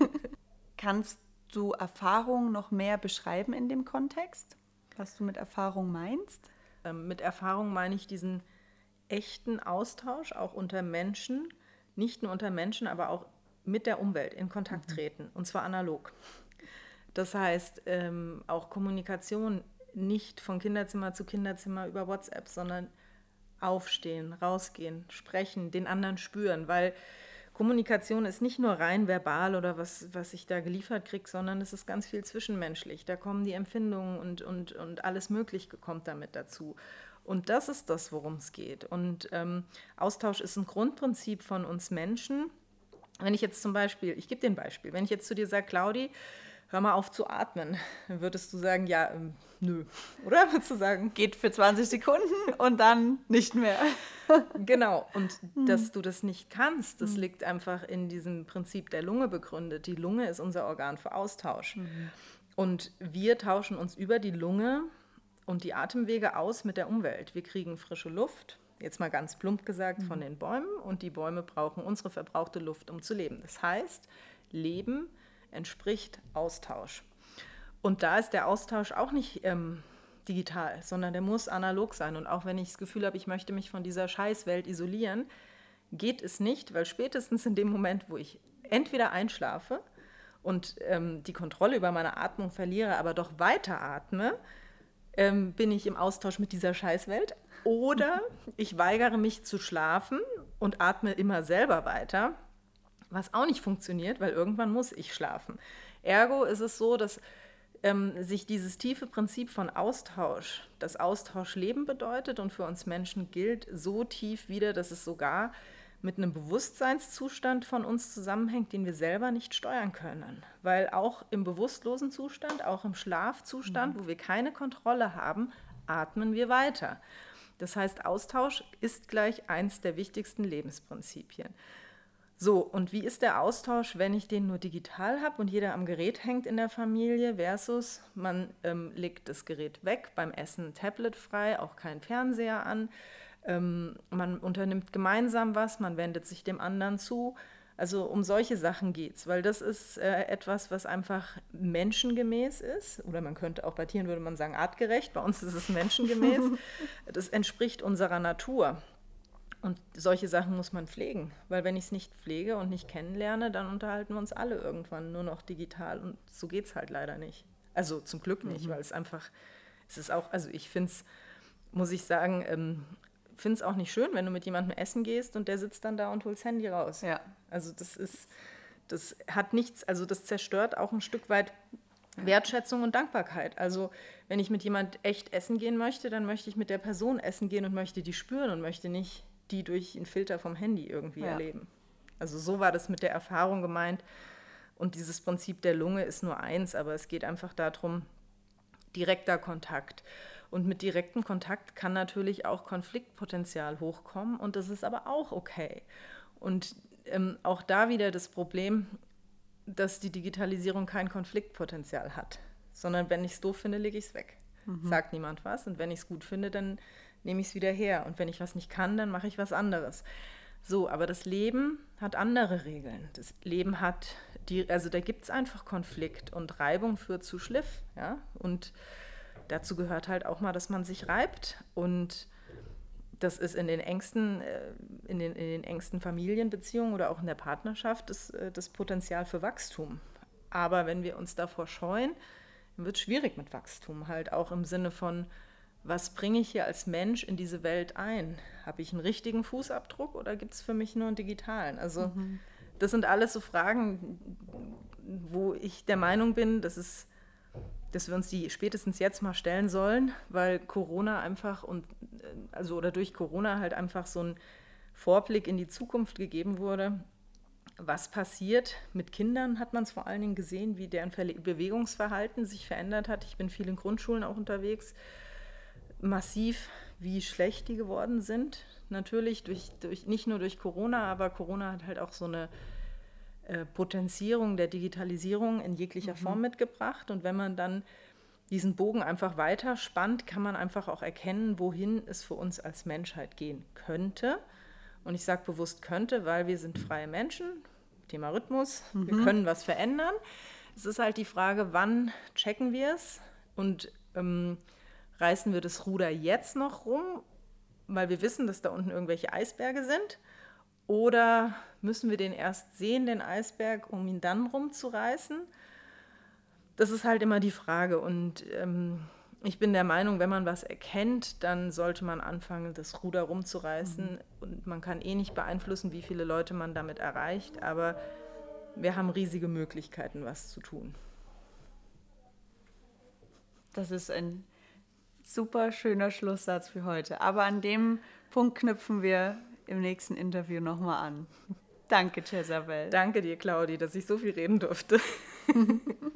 Kannst 0.76 1.18
du 1.52 1.72
Erfahrung 1.72 2.52
noch 2.52 2.70
mehr 2.70 2.98
beschreiben 2.98 3.54
in 3.54 3.70
dem 3.70 3.86
Kontext? 3.86 4.58
Was 4.96 5.16
du 5.16 5.24
mit 5.24 5.38
Erfahrung 5.38 5.90
meinst? 5.90 6.50
Ähm, 6.84 7.08
mit 7.08 7.22
Erfahrung 7.22 7.72
meine 7.72 7.94
ich 7.94 8.06
diesen 8.06 8.42
echten 9.08 9.60
Austausch 9.60 10.32
auch 10.32 10.52
unter 10.52 10.82
Menschen, 10.82 11.48
nicht 11.96 12.22
nur 12.22 12.32
unter 12.32 12.50
Menschen, 12.50 12.86
aber 12.86 13.10
auch 13.10 13.26
mit 13.64 13.86
der 13.86 14.00
Umwelt 14.00 14.34
in 14.34 14.48
Kontakt 14.48 14.88
mhm. 14.88 14.94
treten, 14.94 15.22
mhm. 15.24 15.30
und 15.34 15.46
zwar 15.46 15.62
analog. 15.62 16.12
Das 17.14 17.34
heißt, 17.34 17.82
ähm, 17.86 18.44
auch 18.46 18.70
Kommunikation 18.70 19.64
nicht 19.94 20.40
von 20.40 20.58
Kinderzimmer 20.58 21.14
zu 21.14 21.24
Kinderzimmer 21.24 21.86
über 21.86 22.06
WhatsApp, 22.06 22.48
sondern 22.48 22.88
aufstehen, 23.60 24.34
rausgehen, 24.34 25.06
sprechen, 25.08 25.70
den 25.70 25.86
anderen 25.86 26.18
spüren, 26.18 26.68
weil 26.68 26.92
Kommunikation 27.54 28.26
ist 28.26 28.42
nicht 28.42 28.58
nur 28.58 28.72
rein 28.72 29.08
verbal 29.08 29.54
oder 29.54 29.78
was, 29.78 30.08
was 30.12 30.34
ich 30.34 30.46
da 30.46 30.60
geliefert 30.60 31.06
kriege, 31.06 31.26
sondern 31.26 31.62
es 31.62 31.72
ist 31.72 31.86
ganz 31.86 32.06
viel 32.06 32.22
zwischenmenschlich. 32.22 33.06
Da 33.06 33.16
kommen 33.16 33.44
die 33.44 33.54
Empfindungen 33.54 34.18
und, 34.18 34.42
und, 34.42 34.72
und 34.72 35.06
alles 35.06 35.30
Mögliche 35.30 35.78
kommt 35.78 36.06
damit 36.06 36.36
dazu. 36.36 36.76
Und 37.26 37.48
das 37.48 37.68
ist 37.68 37.90
das, 37.90 38.12
worum 38.12 38.34
es 38.34 38.52
geht. 38.52 38.84
Und 38.84 39.28
ähm, 39.32 39.64
Austausch 39.96 40.40
ist 40.40 40.56
ein 40.56 40.64
Grundprinzip 40.64 41.42
von 41.42 41.64
uns 41.64 41.90
Menschen. 41.90 42.50
Wenn 43.18 43.34
ich 43.34 43.40
jetzt 43.40 43.62
zum 43.62 43.72
Beispiel, 43.72 44.16
ich 44.16 44.28
gebe 44.28 44.40
dir 44.40 44.50
ein 44.50 44.54
Beispiel, 44.54 44.92
wenn 44.92 45.04
ich 45.04 45.10
jetzt 45.10 45.26
zu 45.26 45.34
dir 45.34 45.46
sage, 45.46 45.66
Claudi, 45.66 46.10
hör 46.68 46.80
mal 46.80 46.92
auf 46.92 47.10
zu 47.10 47.28
atmen, 47.28 47.76
dann 48.08 48.20
würdest 48.20 48.52
du 48.52 48.58
sagen, 48.58 48.86
ja, 48.86 49.10
ähm, 49.10 49.34
nö. 49.60 49.84
Oder 50.24 50.46
würdest 50.52 50.70
du 50.70 50.76
sagen? 50.76 51.12
Geht 51.14 51.36
für 51.36 51.50
20 51.50 51.88
Sekunden 51.88 52.54
und 52.58 52.78
dann 52.78 53.18
nicht 53.28 53.54
mehr. 53.54 53.78
genau. 54.64 55.08
Und 55.14 55.40
hm. 55.54 55.66
dass 55.66 55.92
du 55.92 56.02
das 56.02 56.22
nicht 56.22 56.50
kannst, 56.50 57.00
das 57.00 57.14
hm. 57.14 57.20
liegt 57.20 57.44
einfach 57.44 57.82
in 57.82 58.08
diesem 58.08 58.46
Prinzip 58.46 58.90
der 58.90 59.02
Lunge 59.02 59.28
begründet. 59.28 59.86
Die 59.86 59.94
Lunge 59.94 60.28
ist 60.28 60.40
unser 60.40 60.66
Organ 60.66 60.96
für 60.96 61.14
Austausch. 61.14 61.76
Mhm. 61.76 62.10
Und 62.54 62.92
wir 62.98 63.36
tauschen 63.36 63.76
uns 63.76 63.94
über 63.96 64.18
die 64.18 64.30
Lunge 64.30 64.84
und 65.46 65.64
die 65.64 65.74
Atemwege 65.74 66.36
aus 66.36 66.64
mit 66.64 66.76
der 66.76 66.88
Umwelt. 66.88 67.34
Wir 67.34 67.42
kriegen 67.42 67.78
frische 67.78 68.08
Luft, 68.08 68.58
jetzt 68.80 69.00
mal 69.00 69.10
ganz 69.10 69.36
plump 69.36 69.64
gesagt, 69.64 70.00
mhm. 70.00 70.06
von 70.06 70.20
den 70.20 70.36
Bäumen 70.36 70.68
und 70.84 71.02
die 71.02 71.10
Bäume 71.10 71.42
brauchen 71.42 71.82
unsere 71.82 72.10
verbrauchte 72.10 72.58
Luft, 72.58 72.90
um 72.90 73.00
zu 73.00 73.14
leben. 73.14 73.38
Das 73.42 73.62
heißt, 73.62 74.08
Leben 74.50 75.08
entspricht 75.50 76.20
Austausch. 76.34 77.02
Und 77.80 78.02
da 78.02 78.18
ist 78.18 78.30
der 78.30 78.48
Austausch 78.48 78.92
auch 78.92 79.12
nicht 79.12 79.40
ähm, 79.44 79.82
digital, 80.28 80.82
sondern 80.82 81.12
der 81.12 81.22
muss 81.22 81.48
analog 81.48 81.94
sein. 81.94 82.16
Und 82.16 82.26
auch 82.26 82.44
wenn 82.44 82.58
ich 82.58 82.68
das 82.68 82.78
Gefühl 82.78 83.06
habe, 83.06 83.16
ich 83.16 83.26
möchte 83.26 83.52
mich 83.52 83.70
von 83.70 83.82
dieser 83.82 84.08
Scheißwelt 84.08 84.66
isolieren, 84.66 85.26
geht 85.92 86.20
es 86.20 86.40
nicht, 86.40 86.74
weil 86.74 86.84
spätestens 86.84 87.46
in 87.46 87.54
dem 87.54 87.68
Moment, 87.68 88.06
wo 88.08 88.16
ich 88.16 88.40
entweder 88.64 89.12
einschlafe 89.12 89.80
und 90.42 90.76
ähm, 90.80 91.22
die 91.22 91.32
Kontrolle 91.32 91.76
über 91.76 91.92
meine 91.92 92.16
Atmung 92.16 92.50
verliere, 92.50 92.98
aber 92.98 93.14
doch 93.14 93.38
weiter 93.38 93.80
atme, 93.80 94.36
ähm, 95.16 95.52
bin 95.52 95.70
ich 95.70 95.86
im 95.86 95.96
Austausch 95.96 96.38
mit 96.38 96.52
dieser 96.52 96.74
Scheißwelt. 96.74 97.34
Oder 97.64 98.20
ich 98.56 98.78
weigere 98.78 99.16
mich 99.16 99.44
zu 99.44 99.58
schlafen 99.58 100.20
und 100.58 100.80
atme 100.80 101.12
immer 101.12 101.42
selber 101.42 101.84
weiter 101.84 102.34
was 103.10 103.32
auch 103.34 103.46
nicht 103.46 103.60
funktioniert, 103.60 104.20
weil 104.20 104.32
irgendwann 104.32 104.72
muss 104.72 104.92
ich 104.92 105.14
schlafen. 105.14 105.58
Ergo 106.02 106.44
ist 106.44 106.60
es 106.60 106.78
so, 106.78 106.96
dass 106.96 107.20
ähm, 107.82 108.22
sich 108.22 108.46
dieses 108.46 108.78
tiefe 108.78 109.06
Prinzip 109.06 109.50
von 109.50 109.70
Austausch, 109.70 110.68
das 110.78 110.96
Austausch 110.96 111.56
Leben 111.56 111.86
bedeutet 111.86 112.40
und 112.40 112.52
für 112.52 112.64
uns 112.64 112.86
Menschen 112.86 113.30
gilt, 113.30 113.66
so 113.72 114.04
tief 114.04 114.48
wieder, 114.48 114.72
dass 114.72 114.90
es 114.90 115.04
sogar 115.04 115.52
mit 116.06 116.18
einem 116.18 116.32
Bewusstseinszustand 116.32 117.64
von 117.64 117.84
uns 117.84 118.14
zusammenhängt, 118.14 118.72
den 118.72 118.86
wir 118.86 118.94
selber 118.94 119.32
nicht 119.32 119.54
steuern 119.54 119.92
können. 119.92 120.44
Weil 120.62 120.88
auch 120.90 121.24
im 121.30 121.42
bewusstlosen 121.42 122.12
Zustand, 122.12 122.64
auch 122.64 122.84
im 122.84 122.94
Schlafzustand, 122.94 123.96
mhm. 123.96 124.00
wo 124.00 124.06
wir 124.06 124.16
keine 124.16 124.52
Kontrolle 124.52 125.16
haben, 125.16 125.52
atmen 125.86 126.32
wir 126.32 126.48
weiter. 126.48 127.00
Das 127.58 127.74
heißt, 127.74 128.06
Austausch 128.06 128.62
ist 128.80 129.08
gleich 129.08 129.50
eins 129.50 129.80
der 129.80 129.96
wichtigsten 129.96 130.44
Lebensprinzipien. 130.44 131.48
So, 132.36 132.60
und 132.60 132.92
wie 132.92 133.04
ist 133.04 133.22
der 133.22 133.40
Austausch, 133.40 133.98
wenn 133.98 134.14
ich 134.14 134.28
den 134.28 134.46
nur 134.46 134.58
digital 134.58 135.22
habe 135.22 135.40
und 135.42 135.48
jeder 135.48 135.74
am 135.74 135.86
Gerät 135.86 136.22
hängt 136.22 136.46
in 136.46 136.56
der 136.56 136.68
Familie 136.68 137.36
versus 137.36 138.00
man 138.14 138.54
ähm, 138.62 138.92
legt 138.94 139.28
das 139.28 139.44
Gerät 139.44 139.84
weg, 139.84 140.12
beim 140.14 140.30
Essen 140.30 140.72
Tablet 140.74 141.16
frei, 141.16 141.58
auch 141.58 141.74
kein 141.74 142.00
Fernseher 142.00 142.64
an, 142.64 142.90
ähm, 143.46 143.96
man 144.10 144.38
unternimmt 144.38 144.92
gemeinsam 144.92 145.54
was, 145.54 145.80
man 145.80 145.96
wendet 145.96 146.26
sich 146.26 146.44
dem 146.44 146.60
anderen 146.60 146.98
zu. 146.98 147.34
Also 147.78 148.04
um 148.04 148.24
solche 148.24 148.56
Sachen 148.56 148.94
geht 148.94 149.16
es, 149.16 149.26
weil 149.26 149.42
das 149.42 149.60
ist 149.60 149.98
äh, 149.98 150.24
etwas, 150.24 150.70
was 150.70 150.86
einfach 150.86 151.36
menschengemäß 151.52 152.62
ist. 152.62 153.04
Oder 153.04 153.20
man 153.20 153.34
könnte 153.34 153.64
auch 153.64 153.74
bei 153.74 153.84
Tieren 153.84 154.08
würde 154.08 154.22
man 154.22 154.36
sagen 154.36 154.54
artgerecht, 154.54 155.12
bei 155.12 155.20
uns 155.20 155.42
ist 155.42 155.52
es 155.52 155.68
menschengemäß. 155.68 156.40
das 157.12 157.28
entspricht 157.28 157.82
unserer 157.82 158.18
Natur. 158.18 158.82
Und 159.60 159.80
solche 159.94 160.28
Sachen 160.28 160.56
muss 160.56 160.72
man 160.72 160.86
pflegen, 160.86 161.32
weil 161.48 161.64
wenn 161.64 161.76
ich 161.76 161.86
es 161.86 161.92
nicht 161.92 162.14
pflege 162.14 162.56
und 162.56 162.70
nicht 162.70 162.88
kennenlerne, 162.88 163.50
dann 163.50 163.68
unterhalten 163.68 164.14
wir 164.14 164.18
uns 164.18 164.32
alle 164.32 164.56
irgendwann 164.56 165.12
nur 165.12 165.22
noch 165.22 165.42
digital 165.42 165.98
und 165.98 166.16
so 166.30 166.46
geht 166.46 166.66
es 166.66 166.76
halt 166.76 166.88
leider 166.88 167.18
nicht. 167.18 167.44
Also 167.74 168.00
zum 168.00 168.20
Glück 168.20 168.44
nicht, 168.44 168.66
mhm. 168.66 168.70
weil 168.70 168.80
es 168.80 168.92
einfach, 168.92 169.28
es 169.88 169.98
ist 169.98 170.12
auch, 170.12 170.30
also 170.30 170.48
ich 170.50 170.68
finde 170.68 170.90
es, 170.90 171.04
muss 171.72 171.90
ich 171.90 172.04
sagen, 172.04 172.44
ähm, 172.46 172.84
finde 173.36 173.56
es 173.56 173.62
auch 173.62 173.76
nicht 173.76 173.92
schön, 173.92 174.08
wenn 174.12 174.24
du 174.24 174.30
mit 174.30 174.44
jemandem 174.44 174.76
essen 174.76 175.04
gehst 175.04 175.36
und 175.36 175.48
der 175.48 175.58
sitzt 175.58 175.84
dann 175.84 175.96
da 175.96 176.12
und 176.12 176.24
holt 176.24 176.38
das 176.38 176.44
Handy 176.44 176.68
raus. 176.68 177.02
Ja. 177.02 177.20
Also 177.50 177.72
das 177.72 177.96
ist, 177.96 178.28
das 178.88 179.16
hat 179.30 179.52
nichts, 179.52 179.84
also 179.84 180.06
das 180.06 180.24
zerstört 180.24 180.76
auch 180.76 180.92
ein 180.92 181.00
Stück 181.00 181.28
weit 181.28 181.52
Wertschätzung 182.16 182.82
und 182.82 182.94
Dankbarkeit. 182.94 183.58
Also 183.58 183.90
wenn 184.28 184.38
ich 184.38 184.50
mit 184.50 184.64
jemand 184.64 184.98
echt 185.02 185.32
essen 185.32 185.58
gehen 185.58 185.76
möchte, 185.76 186.10
dann 186.10 186.24
möchte 186.24 186.48
ich 186.48 186.56
mit 186.56 186.70
der 186.70 186.78
Person 186.78 187.18
essen 187.18 187.48
gehen 187.48 187.64
und 187.64 187.74
möchte 187.74 188.02
die 188.02 188.12
spüren 188.12 188.50
und 188.50 188.60
möchte 188.60 188.88
nicht 188.88 189.24
die 189.50 189.62
durch 189.62 189.96
einen 189.96 190.06
Filter 190.06 190.38
vom 190.38 190.56
Handy 190.56 190.86
irgendwie 190.86 191.20
ja. 191.20 191.28
erleben. 191.28 191.66
Also 192.18 192.38
so 192.38 192.58
war 192.58 192.72
das 192.72 192.88
mit 192.88 193.02
der 193.02 193.10
Erfahrung 193.10 193.62
gemeint. 193.62 194.02
Und 194.76 194.94
dieses 194.94 195.20
Prinzip 195.20 195.62
der 195.62 195.74
Lunge 195.74 196.04
ist 196.04 196.22
nur 196.22 196.38
eins, 196.38 196.74
aber 196.74 196.94
es 196.94 197.08
geht 197.08 197.24
einfach 197.24 197.54
darum, 197.54 198.02
direkter 198.94 199.38
Kontakt. 199.38 200.02
Und 200.50 200.66
mit 200.66 200.82
direktem 200.82 201.24
Kontakt 201.24 201.74
kann 201.76 201.92
natürlich 201.92 202.46
auch 202.46 202.64
Konfliktpotenzial 202.64 203.80
hochkommen 203.80 204.38
und 204.38 204.56
das 204.56 204.68
ist 204.68 204.84
aber 204.84 205.06
auch 205.06 205.32
okay. 205.32 205.82
Und 206.38 206.76
ähm, 207.06 207.38
auch 207.42 207.62
da 207.62 207.88
wieder 207.88 208.10
das 208.10 208.28
Problem, 208.28 208.86
dass 209.66 210.00
die 210.00 210.10
Digitalisierung 210.10 210.86
kein 210.86 211.08
Konfliktpotenzial 211.08 212.16
hat, 212.16 212.38
sondern 212.72 213.10
wenn 213.10 213.24
ich 213.24 213.32
es 213.32 213.40
doof 213.40 213.56
finde, 213.56 213.78
lege 213.78 213.98
ich 213.98 214.06
es 214.06 214.14
weg. 214.14 214.36
Mhm. 214.66 214.86
Sagt 214.86 215.12
niemand 215.12 215.44
was 215.44 215.66
und 215.66 215.78
wenn 215.78 215.90
ich 215.90 216.00
es 216.00 216.08
gut 216.08 216.24
finde, 216.24 216.50
dann 216.50 216.78
nehme 217.24 217.40
ich 217.40 217.48
es 217.48 217.54
wieder 217.54 217.72
her. 217.72 218.06
Und 218.06 218.18
wenn 218.18 218.28
ich 218.28 218.40
was 218.40 218.54
nicht 218.54 218.70
kann, 218.70 218.96
dann 218.96 219.10
mache 219.10 219.26
ich 219.26 219.38
was 219.38 219.52
anderes. 219.52 220.04
So, 220.62 220.88
aber 220.88 221.06
das 221.06 221.24
Leben 221.24 221.78
hat 222.00 222.16
andere 222.16 222.64
Regeln. 222.64 223.08
Das 223.12 223.34
Leben 223.42 223.80
hat 223.80 224.16
die, 224.48 224.68
also 224.70 224.88
da 224.88 225.00
gibt 225.00 225.24
es 225.24 225.30
einfach 225.30 225.64
Konflikt 225.64 226.32
und 226.32 226.58
Reibung 226.58 226.96
führt 226.96 227.24
zu 227.24 227.38
Schliff, 227.38 227.82
ja. 227.96 228.18
Und 228.34 228.72
dazu 229.48 229.76
gehört 229.76 230.08
halt 230.08 230.26
auch 230.26 230.40
mal, 230.40 230.52
dass 230.52 230.68
man 230.68 230.84
sich 230.84 231.08
reibt. 231.08 231.62
Und 231.74 232.28
das 233.18 233.38
ist 233.38 233.54
in 233.54 233.66
den 233.66 233.80
engsten, 233.80 234.40
äh, 234.40 234.72
in 235.06 235.18
den, 235.18 235.32
in 235.32 235.46
den 235.46 235.64
engsten 235.64 236.00
Familienbeziehungen 236.00 236.92
oder 236.94 237.10
auch 237.10 237.20
in 237.20 237.26
der 237.26 237.34
Partnerschaft 237.34 238.10
das, 238.10 238.30
äh, 238.30 238.50
das 238.52 238.68
Potenzial 238.68 239.24
für 239.24 239.42
Wachstum. 239.42 240.00
Aber 240.50 240.86
wenn 240.86 241.02
wir 241.02 241.16
uns 241.16 241.34
davor 241.34 241.66
scheuen, 241.66 242.12
wird 242.76 242.96
es 242.96 243.02
schwierig 243.02 243.36
mit 243.36 243.52
Wachstum, 243.52 244.08
halt 244.08 244.32
auch 244.32 244.52
im 244.52 244.64
Sinne 244.64 244.90
von, 244.90 245.26
was 245.82 246.10
bringe 246.10 246.40
ich 246.40 246.50
hier 246.50 246.64
als 246.64 246.86
Mensch 246.86 247.24
in 247.24 247.36
diese 247.36 247.62
Welt 247.62 247.96
ein? 247.96 248.38
Habe 248.64 248.82
ich 248.82 248.92
einen 248.92 249.00
richtigen 249.00 249.44
Fußabdruck 249.44 250.14
oder 250.14 250.36
gibt 250.36 250.54
es 250.54 250.62
für 250.62 250.74
mich 250.74 250.96
nur 250.96 251.06
einen 251.06 251.16
digitalen? 251.16 251.78
Also 251.78 252.08
mhm. 252.08 252.40
das 252.78 252.90
sind 252.90 253.04
alles 253.04 253.32
so 253.32 253.40
Fragen, 253.40 254.18
wo 255.06 255.54
ich 255.54 255.84
der 255.84 255.96
Meinung 255.96 256.34
bin, 256.34 256.60
dass, 256.60 256.76
es, 256.76 257.06
dass 257.92 258.08
wir 258.08 258.14
uns 258.14 258.28
die 258.28 258.50
spätestens 258.50 258.98
jetzt 258.98 259.22
mal 259.22 259.34
stellen 259.34 259.68
sollen, 259.68 260.12
weil 260.28 260.58
Corona 260.58 261.20
einfach 261.20 261.62
und 261.62 261.86
also 262.52 262.76
oder 262.76 262.90
durch 262.90 263.14
Corona 263.14 263.58
halt 263.58 263.74
einfach 263.74 264.06
so 264.06 264.22
ein 264.22 264.36
Vorblick 264.92 265.48
in 265.48 265.56
die 265.56 265.68
Zukunft 265.68 266.18
gegeben 266.18 266.58
wurde. 266.58 267.00
Was 267.78 268.10
passiert 268.10 268.76
mit 268.94 269.12
Kindern, 269.12 269.58
hat 269.58 269.74
man 269.74 269.82
es 269.82 269.92
vor 269.92 270.06
allen 270.06 270.22
Dingen 270.22 270.34
gesehen, 270.34 270.78
wie 270.78 270.88
deren 270.88 271.10
Bewegungsverhalten 271.10 272.46
sich 272.46 272.66
verändert 272.66 273.08
hat. 273.08 273.24
Ich 273.24 273.36
bin 273.36 273.50
viel 273.50 273.68
in 273.68 273.76
Grundschulen 273.76 274.24
auch 274.24 274.36
unterwegs 274.36 274.94
massiv, 276.00 276.68
wie 276.98 277.20
schlecht 277.20 277.68
die 277.68 277.76
geworden 277.76 278.20
sind. 278.20 278.64
Natürlich 278.88 279.42
durch, 279.42 279.70
durch 279.80 280.06
nicht 280.06 280.26
nur 280.26 280.38
durch 280.38 280.58
Corona, 280.58 281.04
aber 281.04 281.30
Corona 281.30 281.72
hat 281.72 281.86
halt 281.86 281.98
auch 281.98 282.12
so 282.12 282.24
eine 282.24 282.44
äh, 282.44 282.48
Potenzierung 283.74 284.56
der 284.56 284.66
Digitalisierung 284.66 285.60
in 285.60 285.76
jeglicher 285.76 286.12
mhm. 286.12 286.18
Form 286.18 286.40
mitgebracht. 286.40 287.10
Und 287.10 287.24
wenn 287.24 287.36
man 287.36 287.56
dann 287.56 287.82
diesen 288.50 288.76
Bogen 288.76 289.02
einfach 289.02 289.36
weiter 289.36 289.76
spannt, 289.76 290.26
kann 290.26 290.42
man 290.42 290.56
einfach 290.56 290.88
auch 290.88 291.02
erkennen, 291.02 291.58
wohin 291.58 292.02
es 292.06 292.22
für 292.22 292.34
uns 292.34 292.60
als 292.60 292.86
Menschheit 292.86 293.36
gehen 293.36 293.64
könnte. 293.74 294.38
Und 295.04 295.14
ich 295.14 295.24
sage 295.24 295.42
bewusst 295.44 295.82
könnte, 295.82 296.24
weil 296.24 296.46
wir 296.46 296.58
sind 296.58 296.78
freie 296.78 297.06
Menschen. 297.06 297.46
Thema 298.08 298.30
Rhythmus, 298.30 298.82
mhm. 298.92 299.06
wir 299.08 299.24
können 299.24 299.46
was 299.46 299.64
verändern. 299.64 300.14
Es 300.76 300.86
ist 300.86 300.98
halt 300.98 301.16
die 301.16 301.24
Frage, 301.24 301.72
wann 301.72 302.12
checken 302.34 302.72
wir 302.72 302.94
es 302.94 303.20
und 303.56 303.90
ähm, 304.14 304.58
reißen 305.18 305.52
wir 305.52 305.60
das 305.60 305.86
Ruder 305.86 306.10
jetzt 306.10 306.54
noch 306.56 306.86
rum, 306.86 307.22
weil 307.88 308.08
wir 308.08 308.20
wissen, 308.20 308.46
dass 308.46 308.62
da 308.62 308.70
unten 308.70 308.90
irgendwelche 308.90 309.32
Eisberge 309.32 309.84
sind? 309.84 310.18
Oder 310.86 311.54
müssen 311.82 312.10
wir 312.10 312.16
den 312.16 312.32
erst 312.32 312.78
sehen, 312.78 313.06
den 313.06 313.20
Eisberg, 313.20 313.92
um 313.92 314.06
ihn 314.06 314.20
dann 314.20 314.46
rumzureißen? 314.46 315.40
Das 316.76 316.90
ist 316.90 317.04
halt 317.04 317.22
immer 317.22 317.40
die 317.40 317.50
Frage. 317.50 317.98
Und 318.00 318.44
ähm, 318.52 319.00
ich 319.42 319.58
bin 319.58 319.72
der 319.72 319.84
Meinung, 319.84 320.18
wenn 320.18 320.30
man 320.30 320.46
was 320.46 320.62
erkennt, 320.62 321.42
dann 321.42 321.70
sollte 321.72 322.04
man 322.04 322.20
anfangen, 322.20 322.74
das 322.74 323.02
Ruder 323.02 323.22
rumzureißen. 323.22 324.12
Mhm. 324.12 324.20
Und 324.40 324.66
man 324.66 324.80
kann 324.80 325.00
eh 325.00 325.14
nicht 325.14 325.34
beeinflussen, 325.34 325.92
wie 325.92 326.02
viele 326.02 326.24
Leute 326.24 326.54
man 326.54 326.74
damit 326.74 326.98
erreicht. 326.98 327.62
Aber 327.62 327.96
wir 328.74 328.96
haben 328.96 329.10
riesige 329.10 329.48
Möglichkeiten, 329.48 330.24
was 330.24 330.50
zu 330.50 330.60
tun. 330.60 330.94
Das 333.72 333.90
ist 333.90 334.10
ein 334.10 334.44
super 335.22 335.72
schöner 335.72 336.10
Schlusssatz 336.10 336.68
für 336.68 336.84
heute. 336.84 337.20
Aber 337.20 337.44
an 337.44 337.60
dem 337.60 337.98
Punkt 338.30 338.58
knüpfen 338.58 339.02
wir 339.02 339.38
im 339.66 339.80
nächsten 339.80 340.16
Interview 340.16 340.60
nochmal 340.60 341.06
an. 341.06 341.26
Danke, 341.88 342.22
Jezabel. 342.28 342.90
Danke 342.90 343.22
dir, 343.22 343.36
Claudi, 343.36 343.78
dass 343.78 343.94
ich 343.94 344.06
so 344.06 344.18
viel 344.18 344.30
reden 344.30 344.58
durfte. 344.58 345.00